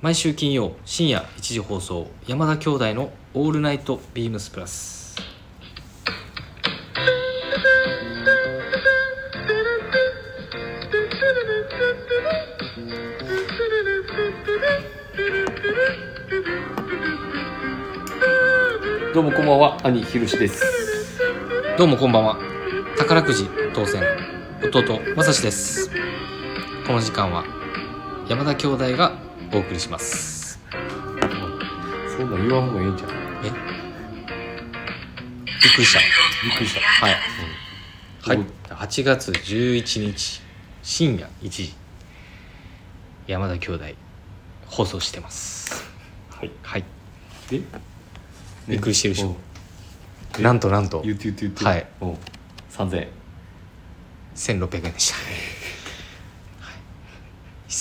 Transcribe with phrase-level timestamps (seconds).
[0.00, 5.16] 毎週金曜深夜1時放送山田兄弟の「オールナイトビームスプラス」
[19.12, 20.62] どうもこんばんは兄ひろしです。
[21.76, 22.38] どうもこんばんは。
[22.96, 24.00] 宝くじ当選。
[24.62, 25.90] 弟正志です。
[26.86, 27.44] この時間は
[28.28, 30.60] 山田兄弟がお送りします。
[32.16, 33.12] そんなん言わん方がいいんじゃんえ？
[33.44, 33.52] びっ
[35.74, 36.00] くりした。
[36.44, 36.80] びっくりした。
[36.80, 37.16] はい、
[38.22, 38.36] はい。
[38.36, 40.42] うん、8月11日
[40.82, 41.72] 深夜1時。
[43.26, 43.84] 山田兄弟
[44.66, 45.84] 放送してます。
[46.30, 46.50] はい。
[46.62, 46.84] はい。
[47.50, 47.60] で
[48.68, 49.36] びっくりしてるでしょ。
[50.36, 50.44] うん。
[50.44, 51.00] なんとなんと。
[51.02, 51.64] 言って言って言って。
[51.64, 51.86] はい。
[52.00, 52.16] うん。
[52.70, 53.08] 3000円。
[54.34, 55.24] 1600円でした、はい、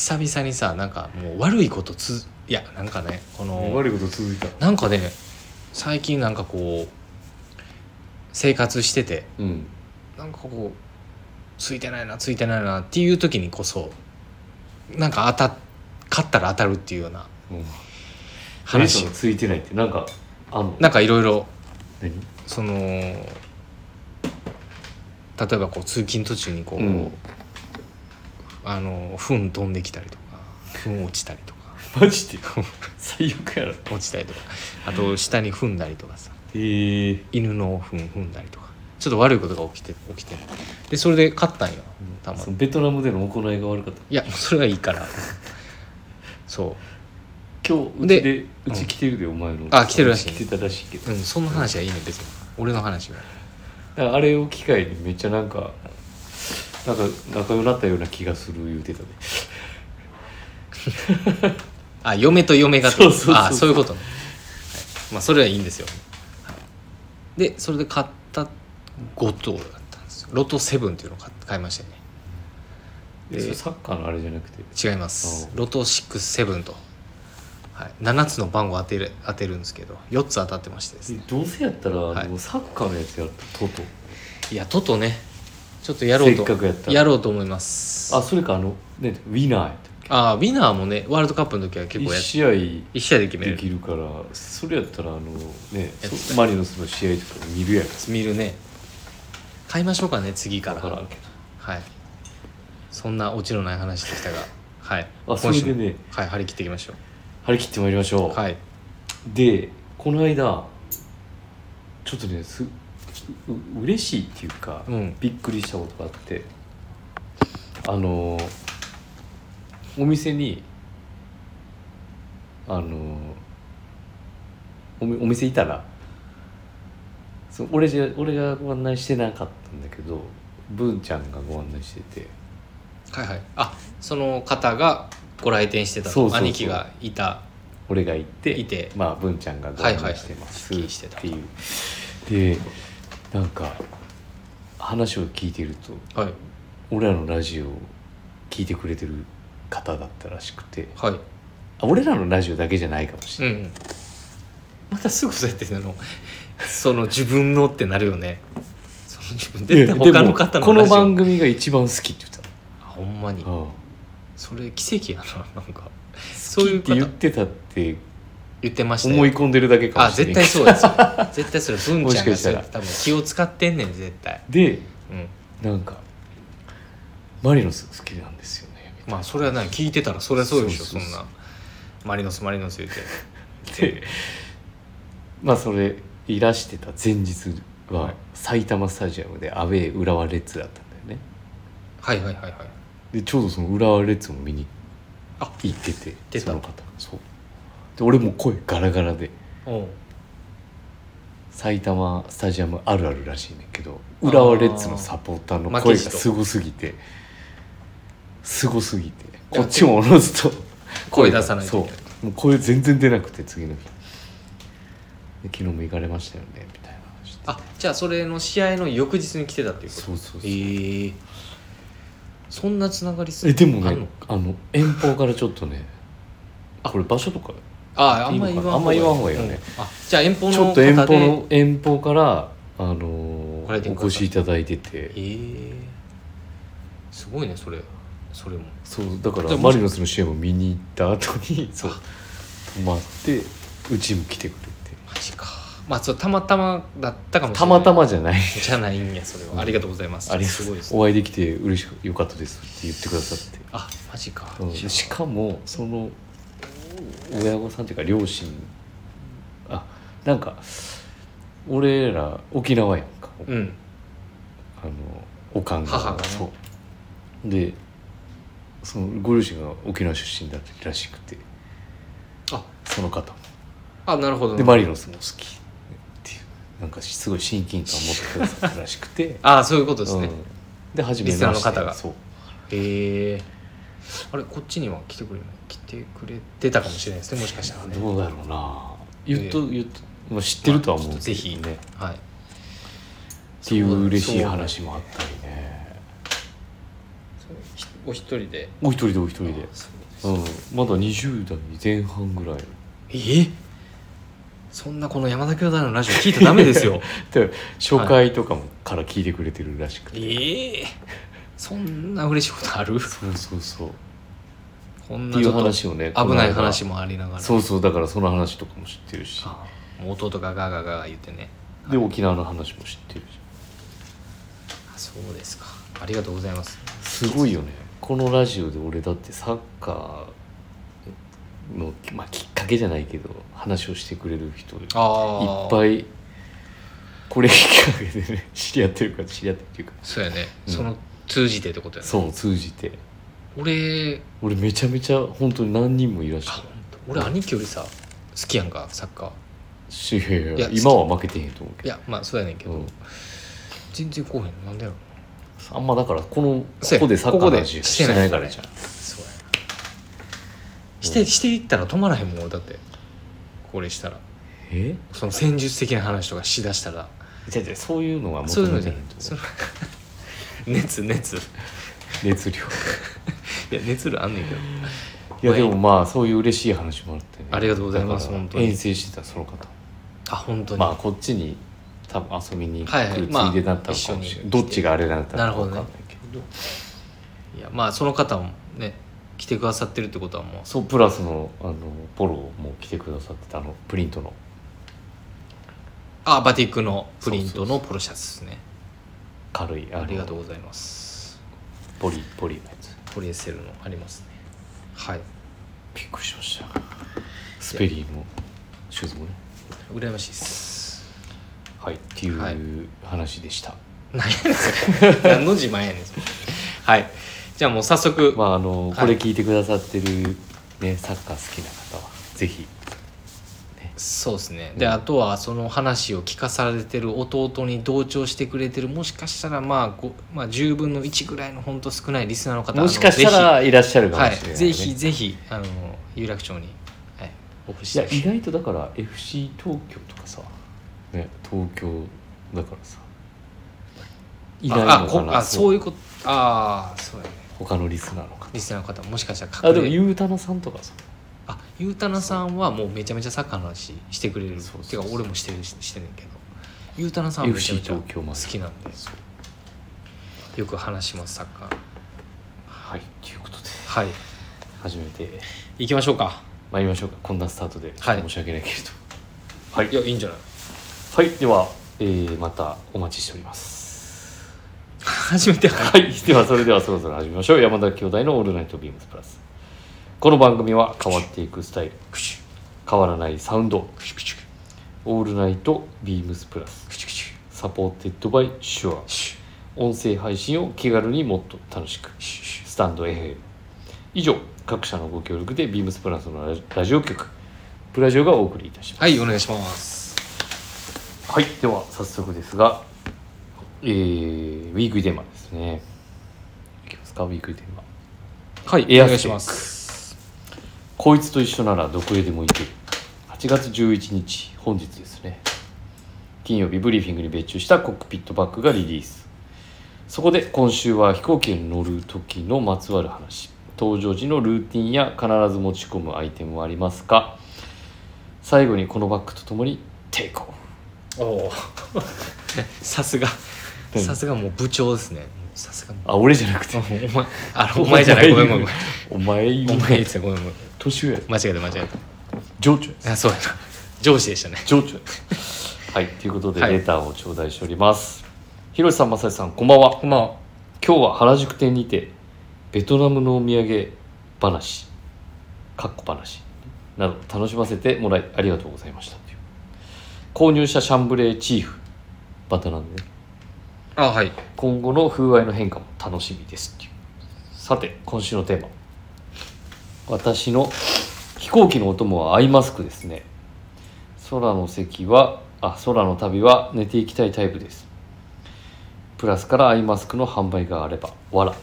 [0.08, 4.48] 久々にさなんかもう悪いことついやなんかねこの悪いこと続いた。
[4.66, 5.12] なんかね
[5.74, 6.90] 最近なんかこう
[8.32, 9.66] 生活しててうん。
[10.18, 10.78] なんかこう
[11.58, 13.92] ついてないなついてないなっていう時にこそ
[14.98, 15.58] なんか当た
[16.10, 17.66] 勝ったら当たるっていうようなうん。
[18.64, 19.04] 話。
[19.04, 20.06] 話がついてないってなんか
[20.54, 20.78] あんの？
[20.80, 21.46] なんかいろいろ
[22.02, 22.14] 何？
[22.46, 23.26] その例
[25.52, 27.12] えばこう通勤途中にこう、うん
[28.70, 30.22] あの糞飛んできたりとか
[30.84, 31.58] 糞落ちたりとか。
[32.00, 32.40] マジで？
[32.98, 33.74] 最悪やろ。
[33.92, 34.40] 落ちたりとか。
[34.86, 36.32] あと下に踏んだりとかさ。
[36.54, 37.24] へえ。
[37.32, 38.68] 犬の糞踏んだりとか。
[39.00, 40.36] ちょっと悪いことが起きて起きて。
[40.90, 41.76] でそれで勝ったんよ。
[42.24, 44.02] たまそのベトナムでの行いが悪かった。
[44.10, 45.08] いやそれがいいから。
[46.48, 46.76] そう。
[47.68, 49.68] 今日うでちでうち来てるでお前の。
[49.72, 50.28] あ来てるらしい。
[50.28, 51.12] ね来てたらしいけど。
[51.12, 52.26] うん、そんな話はいいね別に。
[52.58, 53.18] 俺の話は。
[53.96, 55.72] だからあれを機会にめっちゃなんか
[56.88, 57.04] なんか
[57.36, 59.10] 仲良くなったような気がする言うてたね。
[62.02, 62.96] あ嫁と嫁がと。
[62.96, 64.06] そうそうそうあそういうことね、は
[65.12, 65.88] い、まあそれはいいんですよ、
[66.46, 66.54] は
[67.36, 68.48] い、でそれで買った
[69.18, 70.30] 5等だったんですよ。
[70.32, 71.98] ロト7っていうのを買買いましたよね。
[73.32, 74.88] でサッカーのあれじゃなくて？
[74.90, 75.50] 違います。
[75.54, 76.74] あロト67と、
[77.74, 81.22] はい、7つの番号当てる当てるんですけど4つ当たってましてですね。
[81.28, 82.40] どうせやったら、はい。
[82.40, 83.82] サッカーのやつやったとと
[84.52, 85.27] いやトトね
[85.84, 86.94] ちょっとやろうとせっかくやったら。
[86.94, 88.16] やろうと思います。
[88.16, 95.20] あそれかあのねウィナーやったっあウィナーもねワールドカップの時はけ結構やっ1試合1試合で決めでるきるからそれやったらあの
[95.72, 97.86] ねやってたそマリノスの試合とか見るやん。
[98.10, 98.56] 見るね。
[99.68, 100.82] 買いましょうかね次から。
[100.82, 101.18] 分からんけ
[101.60, 101.82] はい。
[102.92, 104.38] そんなオチのない話でしたが。
[104.80, 105.08] はい。
[105.26, 105.96] どあそれでね。
[106.12, 106.94] はい張り切っていきましょ
[107.44, 108.34] 張り切ってまいりましょう、う。
[108.34, 108.56] はい。
[109.34, 110.64] でこの間
[112.06, 112.64] ちょっとねす
[113.48, 115.16] うう嬉しいっていうか、うん。
[115.20, 116.44] びっくりしたことがあって
[117.88, 118.38] あの
[119.98, 120.62] お店に
[122.68, 123.18] あの
[125.00, 125.84] おみお店いたら
[127.50, 130.22] そう俺じゃ俺がご案内してなかったんだけど
[130.72, 132.28] 文ちゃんがご案内してて。
[133.12, 133.42] はいはい。
[133.56, 135.10] あその方が
[135.42, 137.42] ご来店してたとそう兄貴がいた。
[137.90, 138.92] 俺が行っていて。
[138.96, 140.90] まあ文ちゃんがご案内してますはいはい。
[140.90, 141.18] してた。
[141.18, 141.44] っていう。
[142.30, 142.58] で
[143.34, 143.74] なんか
[144.80, 145.76] 話を聞いてる
[146.14, 146.34] とはい。
[146.90, 147.78] 俺らのラジオを
[148.50, 149.26] 聞いてくれてる
[149.70, 151.14] 方だったらしくてはい。
[151.80, 153.72] あ俺らのラジオだけじゃないかもしれない、うんうん。
[154.92, 155.94] またすぐそうやってあの？
[156.60, 158.40] その自分のってなるよね。
[159.08, 160.96] その自分いや絶対他の方のこのラジオ。
[160.96, 162.50] 番組が一番好きって言って
[162.82, 163.44] あほんまに。
[163.44, 163.68] た、うん。
[164.36, 165.20] それ奇跡や
[165.56, 165.82] ななんか。
[165.82, 165.90] 好
[166.34, 167.96] そういうきって言っ方てたって
[168.62, 169.16] 言ってましたよ。
[169.16, 170.92] 思い込んでるだけかあもしれ絶ない対そうですよ。
[171.34, 172.52] 絶対それ文ちゃんもしがかしたら。
[172.52, 174.42] そうやって多分気を使ってんねん絶対。
[174.50, 174.80] で
[175.12, 175.72] うん。
[175.72, 175.98] なんか
[177.44, 181.10] マリノス好きなんですよねみたいまあそれは何聞いてたらそりゃそうでしょそそうそう。
[181.12, 181.26] そうんな。
[182.06, 182.96] マリノスマリノス言うて。
[183.86, 184.04] なで
[185.44, 185.96] まあそれ
[186.28, 187.54] いらしてた前日
[187.90, 188.16] ははい。
[188.34, 191.22] 埼玉スタジアムでアウェー浦和レッズだったんだよね。
[192.02, 192.54] はいはいはいはい。
[193.14, 194.66] でちょうどその浦和レッズも見に
[195.40, 196.48] あ行ってて出た。
[196.48, 196.72] その方。
[196.98, 197.20] そう
[197.98, 199.30] で俺も声ガラガラで。
[201.52, 206.94] 埼玉スタジアムあるあるらしいねんけど浦和レッズのサポーターの声がすごすぎて。
[208.44, 209.26] すごすぎて。
[209.50, 210.52] こっちもおのずと
[211.10, 212.02] 声出さないとそいうけない。
[212.26, 213.80] もう声全然出なくて次の日。
[213.84, 213.90] で
[215.46, 220.02] 昨日も行かれましたよねみたいな話してあじゃあそれの試合の翌日に来てたっていうこと？
[220.02, 220.52] そうそうそう。
[220.52, 221.14] ええ
[222.50, 224.02] そんなつながりすえでもあんの？
[224.02, 225.86] ねあの遠方からちょっとね
[226.84, 226.90] あ。
[226.92, 227.54] これ場所とか
[227.98, 229.60] ああんま言わんあんま言わん方がいいよね。
[229.78, 229.84] うん。
[229.84, 234.90] あじゃあ遠方のちょっと遠方遠方からあのーお越しいただいてて。
[234.94, 235.74] ええ。
[237.12, 237.80] すごいねそれ。
[238.32, 238.64] それも。
[238.84, 241.92] そうだからマリノスの試合も見に行った後に そう。
[242.76, 243.42] 泊まって
[243.92, 244.96] うちも来てくれて。
[245.08, 245.46] マジか。
[245.88, 247.80] まあそうたまたまだったかもしたれない。
[247.80, 248.40] またまじゃない。
[248.40, 249.62] じゃないんやそれは。
[249.62, 250.32] ありがとうございます。
[250.32, 250.66] ありす。
[250.66, 253.60] ごいですお会いできて嬉しくよかったですって言ってくださって。
[253.72, 254.72] あマジか、うん。
[254.72, 256.10] でしかもその
[257.32, 258.48] 親御さんっていうか両親。
[259.70, 259.84] あ
[260.26, 260.56] なんか
[261.68, 263.74] 俺ら沖縄やんか、うん。
[264.82, 264.92] あの
[265.54, 265.92] おかんが。
[265.92, 266.28] 母がね。
[266.28, 266.46] そ
[267.46, 267.50] う。
[267.50, 267.74] で
[268.84, 271.38] そのご両親が沖縄出身だったらしくて。
[272.52, 272.64] あ。
[272.86, 273.38] その方も。
[274.06, 274.56] あなるほど。
[274.56, 275.28] でマリノスも好きっ
[276.24, 276.36] てい
[276.80, 276.82] う。
[276.82, 279.38] なんかすごい親近感を持ってくださったらしくて。
[279.44, 280.36] あそういうことですね、うん。
[280.96, 281.94] で初めリスナーの方が。
[281.94, 282.14] そう。
[282.72, 283.42] へえ
[284.32, 285.50] あれこっちには来てくれない？
[285.68, 287.96] 来てくれてたかもしれないですねもしかしたらね。
[287.96, 288.94] どうだろうな。
[289.26, 291.68] 言っと、言っと、まあ、知ってるとは思うぜひっ
[291.98, 292.20] はい
[293.66, 295.98] ていう嬉しい話もあったりね。
[298.06, 298.70] お一人で。
[298.82, 300.44] お一人でお一人で、そううん、
[300.74, 302.58] まだ20代前半ぐらい。
[303.10, 303.50] え
[304.72, 307.02] そんなこの山田兄弟のラジオ聞いたらダメですよ。
[307.34, 310.88] で初回とかもから聞いてくれてるらしくて、ええ？
[311.58, 313.00] そんな嬉しいことある？
[313.00, 313.92] そうそうそう
[315.08, 317.40] こんっていう話をね危ない話ももありながら。
[317.42, 319.44] そうそうだからその話とかも知ってるし。
[319.46, 319.66] あ
[320.02, 321.50] もう弟がガーガーガーガー言ってね。
[321.90, 323.24] で沖縄の話も知ってるし。
[324.94, 325.66] あそうですか。
[326.02, 326.78] ありがとうございます。
[327.02, 327.68] すごいよね。
[328.02, 334.88] このラジオで俺だってサッカーの、まあ、きっかけじゃないけど話をしてくれる人いっ
[335.70, 336.06] ぱい
[337.28, 337.56] これきっ
[337.94, 339.94] かけでね知り合ってるから知り合ってるっていうか。
[340.04, 340.74] そうやね、うん。
[340.74, 340.96] その
[341.28, 342.10] 通じてってことやね。
[342.10, 342.92] そう通じて
[343.58, 349.32] 俺俺めちゃめちゃ本当に何人もいらっしゃあ本当俺兄貴よりさ好きやんかサッカー。
[350.18, 351.88] いやいやいや今は負けてへんと思うけど。
[351.88, 352.88] いやまあそうやねんけど、うん。
[353.94, 354.46] 全然こうへん。
[354.46, 354.92] のなんだよ
[355.72, 358.64] あんまだからこのそうやここでサッカーの話してないからじゃん。
[358.76, 359.32] そうや
[361.02, 362.78] してしていったら止まらへんもん俺だって。
[363.72, 364.20] これしたら。
[364.72, 364.96] え？
[365.14, 367.08] その戦術的な話とかしだしたら
[367.48, 371.38] じゃじゃそういうのはそういうのじゃ求めてへんと熱熱
[372.24, 372.58] 熱量。
[373.72, 374.58] いや熱量あんねんけど。
[375.44, 377.40] いやでもまあそういう嬉しい話もあって。
[377.40, 378.66] ねありがとうございますだから本当に。
[378.66, 379.54] 遠征してたその方。
[380.30, 381.56] あ本当に、まあこっちに
[382.08, 383.22] 多分遊びに来はいはい。
[383.22, 386.40] るついでだったのかもしれない、まあ一緒にどっちがあれだったのか分かんないけど。
[387.60, 388.94] いやまあその方もね
[389.38, 390.62] 来てくださってるってことはもう。
[390.64, 391.74] そうプラスのあの
[392.16, 394.34] ポロも来てくださってたあのプリントの。
[396.26, 398.58] あバティックのプリントのポロシャツですね。
[399.54, 400.97] 軽いありがとううございます
[402.00, 402.96] ポリポリのやつ。
[403.14, 404.28] ポリエステルのありますね。
[404.96, 405.20] はい。
[405.96, 406.66] びっくりしました。
[407.60, 408.24] スペリーも
[408.90, 409.32] シューズもね。
[409.94, 411.06] 羨ましいです。
[411.80, 412.58] はいっていうはい
[413.04, 413.74] 話でした、
[414.14, 415.22] 何やねんそれ。
[415.36, 416.22] 何の自慢やねんそれ。
[416.84, 417.10] はい。
[417.56, 419.00] じゃあもう早速、まああの、はい。
[419.00, 420.38] これ聞いてくださってる
[420.82, 422.68] ねサッカー好きな方はぜひ
[423.98, 424.74] そうですね。
[424.78, 424.92] で、うん。
[424.94, 434.56] あとはその話を聞かされてる弟に同調してくれてるもしかしたらまあご、まあ、10分の1ぐらいの本当少ないリスナーの方もしかしたらいらっしゃるかもしれない、ね。
[434.56, 434.96] ぜひはい。
[434.96, 435.66] ぜひぜひあの
[436.16, 436.68] 有楽町に、
[437.18, 437.32] はい、
[437.68, 437.98] お越しい。
[437.98, 440.42] や意外とだから FC 東京とかさ、
[441.14, 442.04] ね、東京
[442.54, 443.00] だからさ
[444.62, 445.74] いないのかなあそう。
[445.74, 447.32] いうことああそうやね。
[447.60, 448.48] 他のリスナーの方。
[448.54, 451.02] リスナーの方もしかしたあでもら隠れゆうたなさんとかさあ
[451.80, 455.04] ゆうたなさんはもうめちゃめちゃサッカーの話してくれるそうそうそう。
[455.04, 456.30] てか俺もしてるししてんねんけど。
[456.98, 458.90] ゆうたなさんはめちゃめちゃ東京まで好きなんで。
[460.56, 461.78] よく話しますサッカー。
[462.68, 463.64] はいということで。
[463.86, 464.08] はい。
[464.82, 465.40] 始めて。
[465.78, 466.42] 行きましょうか。
[466.72, 467.18] 参りましょうか。
[467.22, 467.94] こんなスタートで。
[468.00, 468.22] はい。
[468.22, 468.82] 申し訳ないけれど。
[469.72, 469.90] はい。
[469.90, 470.38] いやいいんじゃない？
[471.16, 471.68] はいでは、
[472.00, 474.50] えーまたお待ちしております。
[475.06, 475.68] 初めて。
[475.68, 476.12] はい。
[476.12, 477.62] ではそれではそろそろ始めましょう。
[477.62, 479.47] 山田兄弟の「All Night BEAMS+」
[480.20, 481.92] この番組は変わっていくスタイル。
[482.90, 483.88] 変わらないサウンド。
[485.06, 489.36] All Night BEAMS+。Supported by シュアシ
[489.76, 493.36] 音声配信を気軽にもっと楽しくスタンド FM
[494.14, 494.36] 以上
[494.68, 497.30] 各社のご協力でビームスプラスのラジオ局
[497.94, 500.16] プラジオがお送りいたしますはいお願いします
[501.28, 502.84] はいでは早速ですが
[503.82, 505.82] えー、ウィークリーテーマですね
[506.86, 507.84] いきますかウィークリーテーマ
[508.66, 509.77] はいエアスペックお願いします
[511.08, 512.70] こいつと一緒ならどこへでも行ける。
[513.30, 515.40] 8月11日本日ですね。
[516.44, 519.26] 金曜日ブリーフィングに別注したコックピットバッグがリリース。
[520.10, 523.50] そこで今週は飛行機に乗る時のまつわる話。
[523.78, 527.38] 搭乗時のルーティンや必ず持ち込むアイテムはありますか？
[528.42, 529.80] 最後にこのバッグとともに
[530.12, 530.46] テイクオ
[531.16, 531.24] フ。
[531.24, 531.52] おお
[532.84, 533.30] さすが。
[533.96, 535.26] 何さすがもう部長ですね。
[535.56, 535.94] さすが。
[535.94, 536.78] にあ俺じゃなくて。
[536.78, 538.30] お前あお前じゃない。
[538.30, 538.68] ごめんごめん
[539.10, 539.66] お前。
[539.70, 541.14] お前ですよごめんごめん年上。
[541.14, 541.88] や間違えた間違え
[542.60, 543.44] 情緒やたあそうやな。
[544.02, 544.58] 上司でしたね。
[544.66, 545.00] 情緒や
[545.94, 546.74] はいということではい。
[546.74, 548.26] レターを頂戴しております。
[548.74, 549.92] ひろしさんまさしさんこんばんは。
[549.92, 550.36] こんばんは。
[550.86, 552.12] 今日は原宿店にて
[552.72, 553.94] ベトナムのお土産
[554.40, 554.88] 話
[555.76, 556.42] かっこ話
[556.98, 559.16] など楽しませてもらいありがとうございました。
[559.18, 559.38] という
[560.34, 561.76] 購入したシャンブレーチーフ
[562.50, 563.08] バタなんでね。
[563.96, 564.32] あはい。
[564.56, 566.76] 今後の風合いの変化も楽しみです。
[566.78, 566.92] っていう
[567.54, 568.68] さて今週のテーマ
[570.10, 570.72] 私の
[571.38, 573.24] 飛行機のお供はアイマスクですね。
[574.30, 577.86] 空の席はあ空の旅は寝ていきたいタイプです。
[579.18, 581.56] プラスからアイマスクの販売があればわら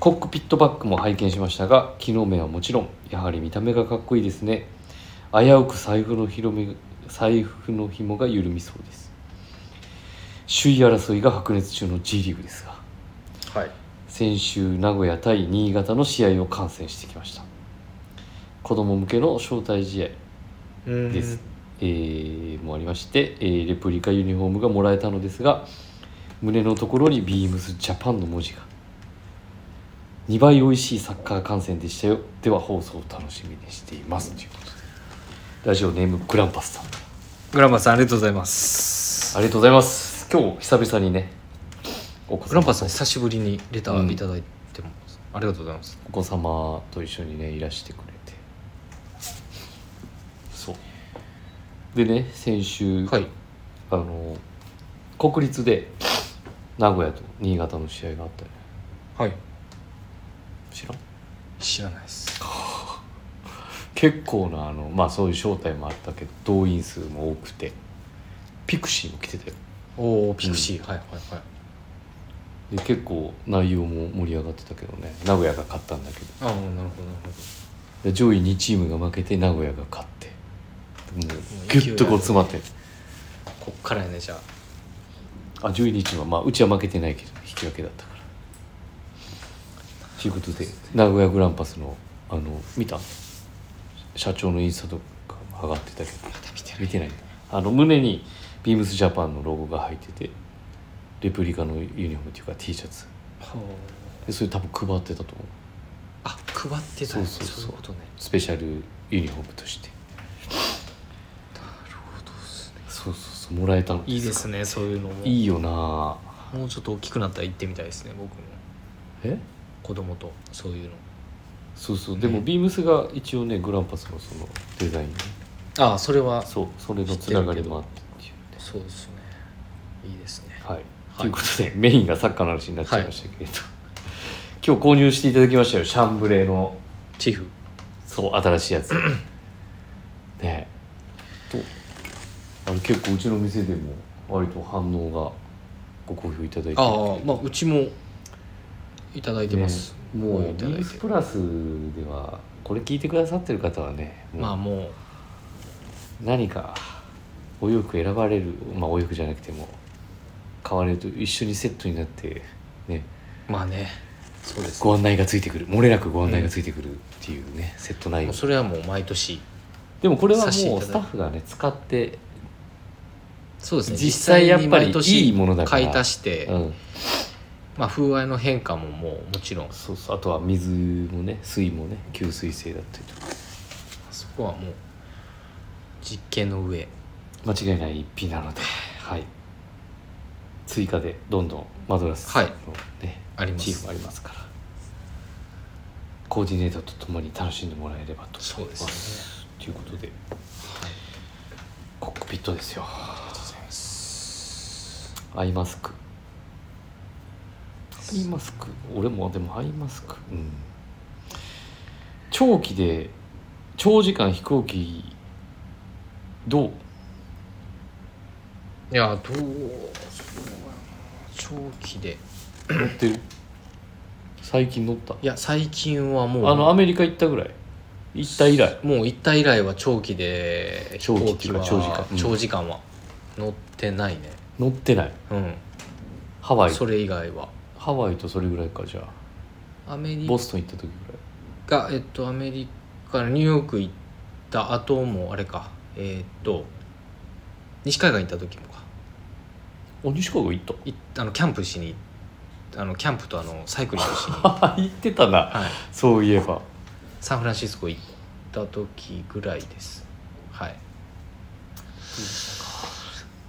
[0.00, 4.66] コックピットバッグも拝見しましたが機能面はもちろんやはり見た目がかっこいいですね。
[5.34, 6.74] 危うく財布の広め
[7.08, 9.12] 財布の紐が緩みそうです。
[10.46, 12.78] 首位争いが白熱中の G リーグですが。
[13.60, 13.70] はい。
[14.16, 17.42] 先週名古屋対新潟の試合を観戦してきました。
[18.62, 20.08] 子供向けの招待試合
[20.86, 21.12] うん。
[21.12, 21.38] です、
[21.80, 25.66] えーもありまして、えーレプリカユニフォームがもらえたのですが
[26.40, 28.60] 胸のところにビームスジャパンの文字が。
[30.30, 32.20] 2倍美味しいサッカー観戦でしたよ。
[32.40, 34.32] では放送を楽しみにしています。
[34.32, 34.70] ということで。
[35.66, 36.84] ラジオネームグランパスさん。
[37.52, 39.36] グランパスさんありがとうございます。
[39.36, 40.26] ありがとうございます。
[40.32, 41.35] 今日久々にね
[42.28, 44.42] お子グランパさん久しぶりにレターいただい
[44.72, 48.32] てます、ありがとうございますお子様と一緒にねいらしてくれて。
[50.52, 50.76] そう。
[51.94, 53.26] でね先週、はい。
[53.92, 54.36] あの
[55.18, 55.88] 国立で
[56.78, 58.56] 名古屋と新潟の試合があったよね。
[59.18, 59.32] はい。
[60.72, 60.98] 知らん？
[61.60, 62.40] 知らないです。
[63.94, 67.72] 結構なあのまあそういう招待もあったけど動員数も多くて
[68.66, 69.56] ピクシーも来てたよ。
[69.96, 71.55] おおピクシー、はいはいはい
[72.72, 75.14] で結構内容も盛り上がってたけどね。
[75.24, 76.26] 名古屋が勝ったんだけど。
[76.40, 76.88] ああなるほどなる
[77.24, 77.30] ほ
[78.02, 80.26] で上位2チームが負けて名古屋が勝って。
[81.16, 81.26] もう
[81.72, 82.58] ギュッとこう詰まって。
[82.58, 82.62] ど
[83.60, 84.40] こっからやねじゃ
[85.62, 85.68] あ。
[85.68, 88.20] あ上位2チームはまあうちは負けてないけど引き分けだったから。
[90.20, 91.96] ということで名古屋グランパスの
[92.28, 92.42] あの
[92.76, 92.98] 見た？
[94.16, 94.96] 社長のインスタと
[95.28, 96.16] か上がってたけど。
[96.54, 97.10] 見て見てない。
[97.52, 98.24] あの胸に
[98.64, 100.30] ビームスジャパンのロゴが入ってて
[101.26, 103.04] レプリカのユニフォームっていうか T シャツ。
[104.28, 105.46] でそれ多分配ってたと思う。
[106.22, 107.72] あ配ってたそうそうそう。
[107.72, 107.98] ことね。
[108.16, 109.88] スペシャルユニフォームとして。
[110.48, 110.54] な
[111.64, 112.80] るほどですね。
[112.86, 114.04] そうそうそうもらえたの。
[114.06, 115.24] いいですねそういうのも。
[115.24, 115.68] いいよな。
[115.68, 118.36] もうちょっと大きくなったら行ってみたいですね僕も。
[119.24, 119.36] え？
[119.82, 120.90] 子供とそういうの。
[121.74, 122.20] そうそう。
[122.20, 125.14] でもビームスが一応ねグランパスのそのデザインね。
[125.80, 128.38] ああそれはそうそれのつながりもあってっていうね。
[128.60, 129.14] そうですね。
[130.08, 130.60] いいですね。
[130.62, 130.84] はい、はい
[131.18, 133.52] ということでメインがサッカーの話になっちゃいましたけれど、
[134.66, 136.76] 今日購入していただきましたよシャンブレーの。
[137.18, 137.46] チーフ。
[138.06, 138.92] そう新しいやつ。
[140.42, 140.68] ね。
[141.50, 141.58] と
[142.66, 143.92] あれ結構うちの店でも
[144.28, 145.32] 割と反応が
[146.06, 146.80] ご好評いただいて。
[146.80, 146.86] ああ
[147.24, 147.86] まあうちも
[149.14, 150.22] いただいてます、ね。
[150.22, 150.84] もういただいて。
[150.84, 151.38] スプラス
[151.96, 154.42] ではこれ聞いてくださってる方はねもう。
[154.42, 154.90] まあもう。
[156.22, 156.74] 何か
[157.60, 159.68] お洋服選ばれるまあお洋服じゃなくても
[160.66, 162.42] 買われると一緒にセットになって
[162.88, 163.04] ね。
[163.46, 163.88] まあね。
[164.42, 164.82] そうです。
[164.82, 165.68] ご案内がついてくる。
[165.68, 168.32] 漏れなくご案内がついてくるっていうね、セット内容。
[168.32, 169.40] それはもう毎年。
[170.02, 172.18] でもこれはもうスタッフがね使って
[173.60, 173.96] そうですね。
[173.96, 175.82] 実際やっぱりいいものだから。
[175.82, 176.74] 買い足して、うん。
[177.78, 179.68] まあ風合いの変化ももうもちろん。
[179.70, 183.26] そうそうあとは水もね水もね吸水性だったりとか。
[184.10, 184.74] そこはもう
[186.02, 186.88] 実験の上。
[187.44, 188.60] 間違いない一品なので。
[188.60, 188.85] はい
[190.76, 192.52] 追加でどんどんマドラスのはい。
[193.02, 193.64] ね、あります。
[193.64, 194.34] チームありますから。
[196.28, 198.90] コーディネーターとともに楽しんでもらえればとそうですね。
[198.92, 200.12] すということで。
[201.98, 202.84] コックピットですよ。
[202.86, 205.24] ありがとうございます。
[205.34, 205.92] アイマスク。
[208.12, 208.66] アイマスク？
[208.94, 210.14] 俺もでもアイマスク。
[210.30, 210.50] うん。
[212.30, 213.08] 長期で
[213.78, 215.16] 長時間飛行機
[216.46, 216.70] どう？
[218.92, 219.50] いやどうそうやな
[221.34, 222.16] 長期で。
[222.68, 223.20] 乗ってる？
[224.42, 225.14] 最近乗った？
[225.14, 226.46] いや最近はもう。
[226.46, 227.50] あのアメリカ行ったぐらい？
[228.14, 228.78] 行った以来？
[228.84, 232.06] もう行った以来は長期で飛長期っていうか長時間。
[232.10, 232.16] うん。
[232.16, 232.80] 長時間は。
[233.36, 234.30] 乗ってないね。
[234.58, 235.12] 乗ってない？
[235.30, 235.54] うん。
[236.40, 236.70] ハワイ？
[236.70, 237.48] それ以外は。
[237.76, 239.00] ハワイとそれぐらいかじゃ
[239.86, 239.94] あ。
[239.94, 240.90] アメリボストン行った時ぐ
[241.66, 242.68] カえっとアメリ
[243.10, 243.92] カニューヨーク行っ
[244.50, 245.70] た後もあれか。
[245.96, 246.64] えっと
[247.84, 248.75] 西海岸行った時もか
[250.12, 250.90] 西海岸行った？
[250.90, 251.94] いあのキャンプしに
[252.76, 254.34] あのキャンプとあのサイクリングしに、
[254.76, 255.38] 言ってたな。
[255.46, 256.60] はい、そういえば。
[257.20, 258.00] サンフランシスコ行っ
[258.52, 260.04] た時ぐらいです。
[260.52, 260.76] はい。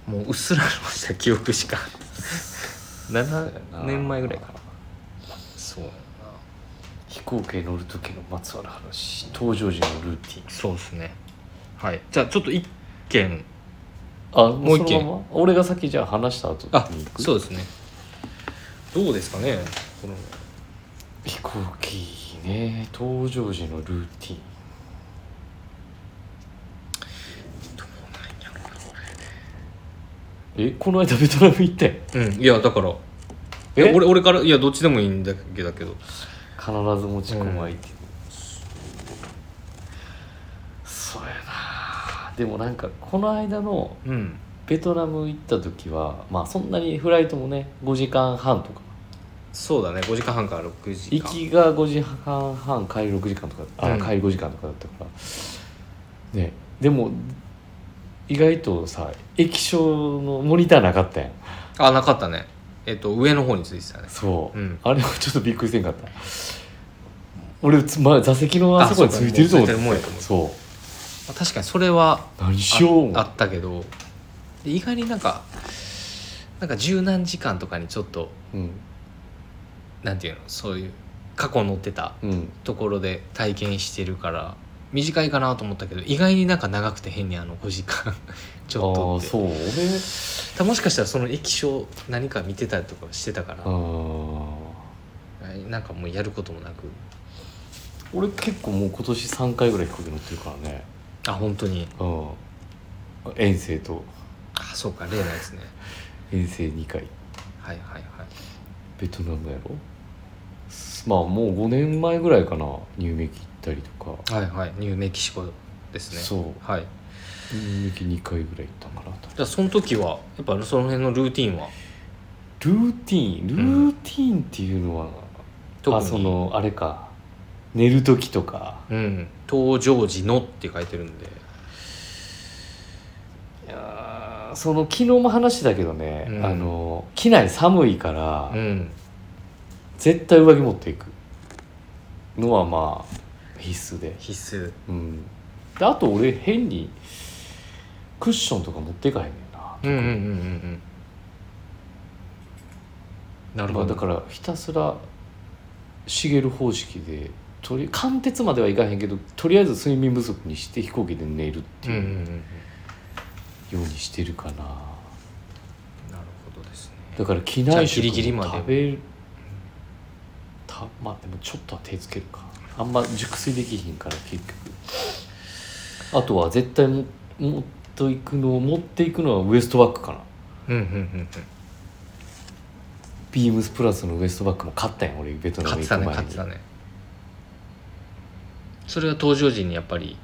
[0.06, 1.14] もううっすらとした。
[1.16, 1.78] 記憶しか。
[3.10, 4.54] 7年前ぐらいかな。
[5.56, 5.84] そう。
[5.84, 5.94] やな
[7.08, 9.28] 飛行機に乗る時のまつわる話。
[9.34, 10.42] 登場時のルーティン。
[10.48, 11.14] そうですね。
[11.76, 12.00] はい。
[12.10, 12.66] じゃあちょっと一
[13.08, 13.44] 件
[14.32, 15.00] あもう一件。
[15.00, 15.24] そのまま？
[15.32, 17.22] 俺が先じゃあ話した後あに行く？
[17.22, 17.64] そうですね。
[18.94, 19.58] どうですかね
[20.02, 20.14] この。
[21.24, 24.38] 飛行機ね登場時のルーティン。
[30.60, 32.32] えこの間ベトナム行ってうん。
[32.40, 32.92] いやだから。
[33.76, 33.92] ええ？
[33.94, 35.70] 俺俺からいやどっちでもいいんだけど。
[35.70, 37.94] 必ず持ち込むアイテム、
[40.84, 44.38] そうやなでもなんかこの間のうん。
[44.68, 48.80] ベトナム行った時はまあそんなにフライトもね5時間半とか。
[49.52, 50.00] そうだね。
[50.02, 53.98] 5時間半から6時行間きが5時間半帰り6時間とかあ、うん。
[53.98, 55.06] 帰り5時間とかだったから。
[56.40, 56.52] ね。
[56.80, 57.10] でも
[58.28, 61.30] 意外とさ液晶のモニターなかったやん。
[61.78, 62.46] あなかったね。
[62.84, 64.08] えっと上の方についてたね。
[64.08, 64.78] そう、うん。
[64.82, 66.06] あれはちょっとびっくりせんかった。
[67.62, 70.52] 俺つ、まあ、座席のあそこについてると思ってあそうかもうついてるもんやと思う。
[70.52, 70.57] そう
[71.28, 72.50] まあ確かにそれはあ
[73.14, 73.84] あったけど
[74.64, 75.42] で意外になんか
[76.60, 78.70] なんか十何時間とかにちょっとうん。
[80.02, 80.40] なんていうの？
[80.46, 80.92] そういう
[81.36, 82.48] 過去乗ってたうん。
[82.64, 84.56] ところで体験してるから
[84.92, 88.14] 短いかなと思ったけど意外になんか長くて変にあの5時間
[88.68, 89.26] ちょっとって。
[89.28, 89.52] そう俺
[90.56, 93.64] たもしかしたらその液晶何か見てたりとかしてたから
[95.68, 96.84] なんかもうやることもなく。
[98.14, 100.82] 俺結構もう今年3回ぐらい飛行機乗ってるからね
[101.28, 101.86] あ本当に。
[102.00, 102.28] うん。
[103.36, 104.02] 遠征と。
[104.54, 105.60] あそうか例のやつね。
[106.32, 107.02] 遠征2回。
[107.60, 108.02] はいはいはい。
[108.98, 109.70] ベトナムやろ？
[111.06, 112.66] まあもう5年前ぐらいかな。
[112.96, 114.34] ニューメキ行ったりとか。
[114.34, 114.72] はいはい。
[114.78, 115.44] ニューメキシコ
[115.92, 116.18] ですね。
[116.18, 116.54] そう。
[116.60, 116.86] はい。
[117.52, 121.68] ニューメキ2回ぐらい行ったかなじゃあその時はやっぱその辺のルーティンは？
[122.60, 123.46] ルーティン？
[123.46, 125.08] ルーティンっていうのは、
[125.82, 126.02] 特に。
[126.02, 127.07] あそのあれか
[127.74, 128.78] 寝る時とか。
[128.90, 129.28] うん。
[129.48, 131.26] 登場時のって書いてるんで。
[133.66, 136.44] いやーその昨日も話したけどね、うん。
[136.44, 138.90] あの機内寒いから、うん。
[139.98, 141.06] 絶対上着持っていく。
[142.38, 144.72] のはまあ必須で,、必須。
[144.88, 145.22] うん、
[145.78, 146.88] であと俺変に
[148.20, 149.76] クッションとか持っていかへんねんな。
[149.82, 150.82] うんうんうんうんうん。
[153.56, 153.86] なるほど。
[153.86, 154.94] まあだからひたすら
[156.06, 157.30] 茂る方式で
[157.62, 162.26] とり貫徹まではいかへんけどとりあえず睡眠不足にして飛行機で寝るっていう
[163.70, 164.66] ようにしてるかな、なる
[166.54, 166.94] ほどですね。
[167.18, 168.50] だから機内食ギリギリまで。
[168.50, 168.98] 食べる。
[170.66, 172.40] たまあでもちょっとは手つけるか。
[172.78, 174.54] あんま熟睡できひんから結局。
[176.18, 177.04] あとは絶対も
[177.38, 177.62] 持っ
[177.94, 180.18] ていくの持っていくのはウエストバッグかな。
[180.68, 181.28] うんうんうんうん。
[183.30, 186.60] ビームスプラスのウエストバッグも買ったんや俺ベトナム買ってたね行く前に買ってたね
[188.88, 190.16] それは登場時にやっぱり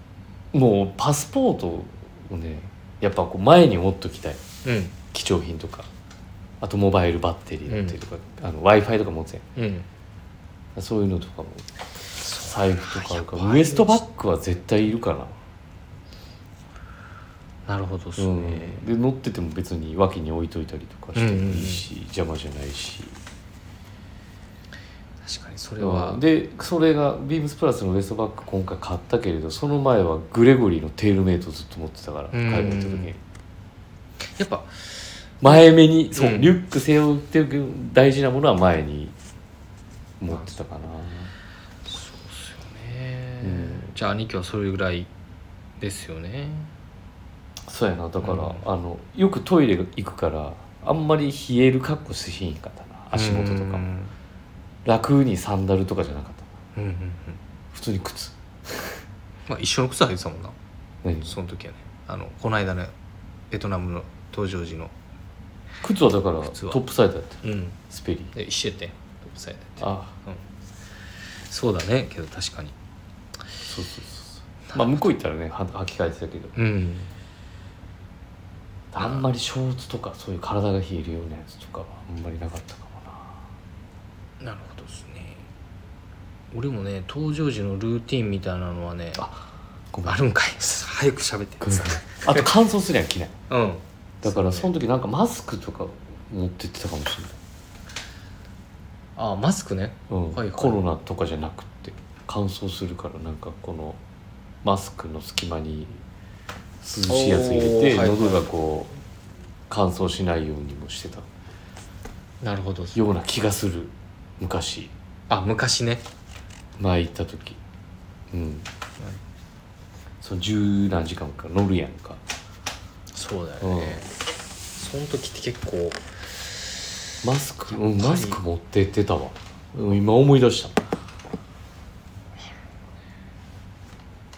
[0.52, 1.84] もうパスポート
[2.30, 2.58] をね
[3.00, 4.34] やっぱこう前に持っときたい。
[4.66, 4.90] うん。
[5.12, 5.84] 貴重品とか。
[6.60, 9.64] あとモバイルバッテリーだったりとか、あの w i f i とか持つやうん。
[9.64, 9.84] ん
[10.80, 11.48] そういうのとかも。
[12.54, 13.44] 財布とかあるから。
[13.44, 15.26] ウエストバッグは絶対いるかな。
[17.74, 18.40] なるほどですうね、
[18.82, 23.02] ん、で乗ってても別に脇に置いといたりとかしてもいいし、邪魔じゃないし
[25.64, 26.20] それは、うん。
[26.20, 32.46] でそれがビームスプラスのウエストバッグ今回買ったけれどその前はグレゴリーのテールメイトずっと持ってたからうん。
[32.50, 33.06] 海外行った時に。
[33.06, 33.14] や
[34.44, 34.62] っぱ
[35.40, 37.46] 前目にそう、うんリュック背負って
[37.94, 39.08] 大事なものは前に
[40.20, 40.80] 持ってたかな。
[41.86, 42.58] そうですよ
[42.92, 43.70] ね、うん。
[43.94, 45.06] じゃあ兄貴はそれぐらい
[45.80, 46.48] ですよね。
[47.68, 48.10] そうやな。
[48.10, 48.40] だから、うん。
[48.40, 50.52] あのよくトイレ行くから
[50.84, 53.08] あんまり冷える格好しひんかったな。
[53.12, 53.78] 足元とかも。
[53.78, 54.03] うん
[54.84, 56.32] 楽にサンダルとかじゃなかっ
[56.74, 56.80] た。
[56.80, 57.12] うんうんうん。
[57.72, 58.32] 普通に靴
[59.48, 60.50] まあ一緒の靴履いてたもんな。
[61.04, 61.24] 何？
[61.24, 61.78] その時はね。
[62.08, 62.88] あのこの間ね
[63.50, 64.90] ベトナムの登場時の
[65.82, 66.72] 靴はだからト靴は。
[66.72, 67.72] ップサイドやったようん。
[67.90, 68.34] スペリー。
[68.34, 68.86] で一緒やって。
[68.86, 68.94] んト
[69.26, 70.02] ップサイドやって。
[70.28, 70.34] あ
[71.50, 72.70] そうだねけど確かに。
[73.38, 74.04] そうそうそう
[74.68, 74.78] そう。
[74.78, 76.48] まあ向こう行ったらねは履き替えてたけど。
[76.56, 76.96] うん。
[78.96, 82.90] あんまりショーツとかそういう体が冷えるようなやつとかはあんまりなかったかも
[84.42, 84.52] な。
[84.52, 84.73] なるほど
[86.56, 89.50] 俺もね登場時のルーティンみたいなのはねあ
[89.90, 90.10] ごめん。
[90.10, 90.50] あるんかい。
[90.58, 91.56] 早く喋って。
[91.58, 91.94] ごめんごめん
[92.26, 93.28] あと乾燥するやん着ない。
[93.50, 93.72] うん。
[94.20, 95.86] だからその時なんかマスクとか
[96.32, 97.32] 持ってってたかもしれない。
[99.16, 99.92] ああマスクね。
[100.10, 100.32] うん。
[100.32, 100.50] はいはい。
[100.50, 101.92] コロナとかじゃなくって
[102.26, 103.94] 乾燥するからなんかこの
[104.64, 105.86] マスクの隙間に
[106.80, 108.08] 涼しいやつ入れて、おーはいはい。
[108.08, 108.94] 喉がこう
[109.68, 111.20] 乾燥しないようにもしてた。
[112.42, 112.84] なるほど。
[112.94, 113.86] ような気がする。
[114.40, 114.88] 昔。
[115.28, 115.98] あ昔ね
[116.80, 117.54] 前行った時。
[118.32, 118.60] うん。
[120.20, 122.14] その十何時間か乗るやんか。
[123.14, 125.90] そうだよね、その時って結構
[127.24, 129.30] マスク、うん、マスク持ってってたわ、
[129.78, 130.68] うん、今思い出した。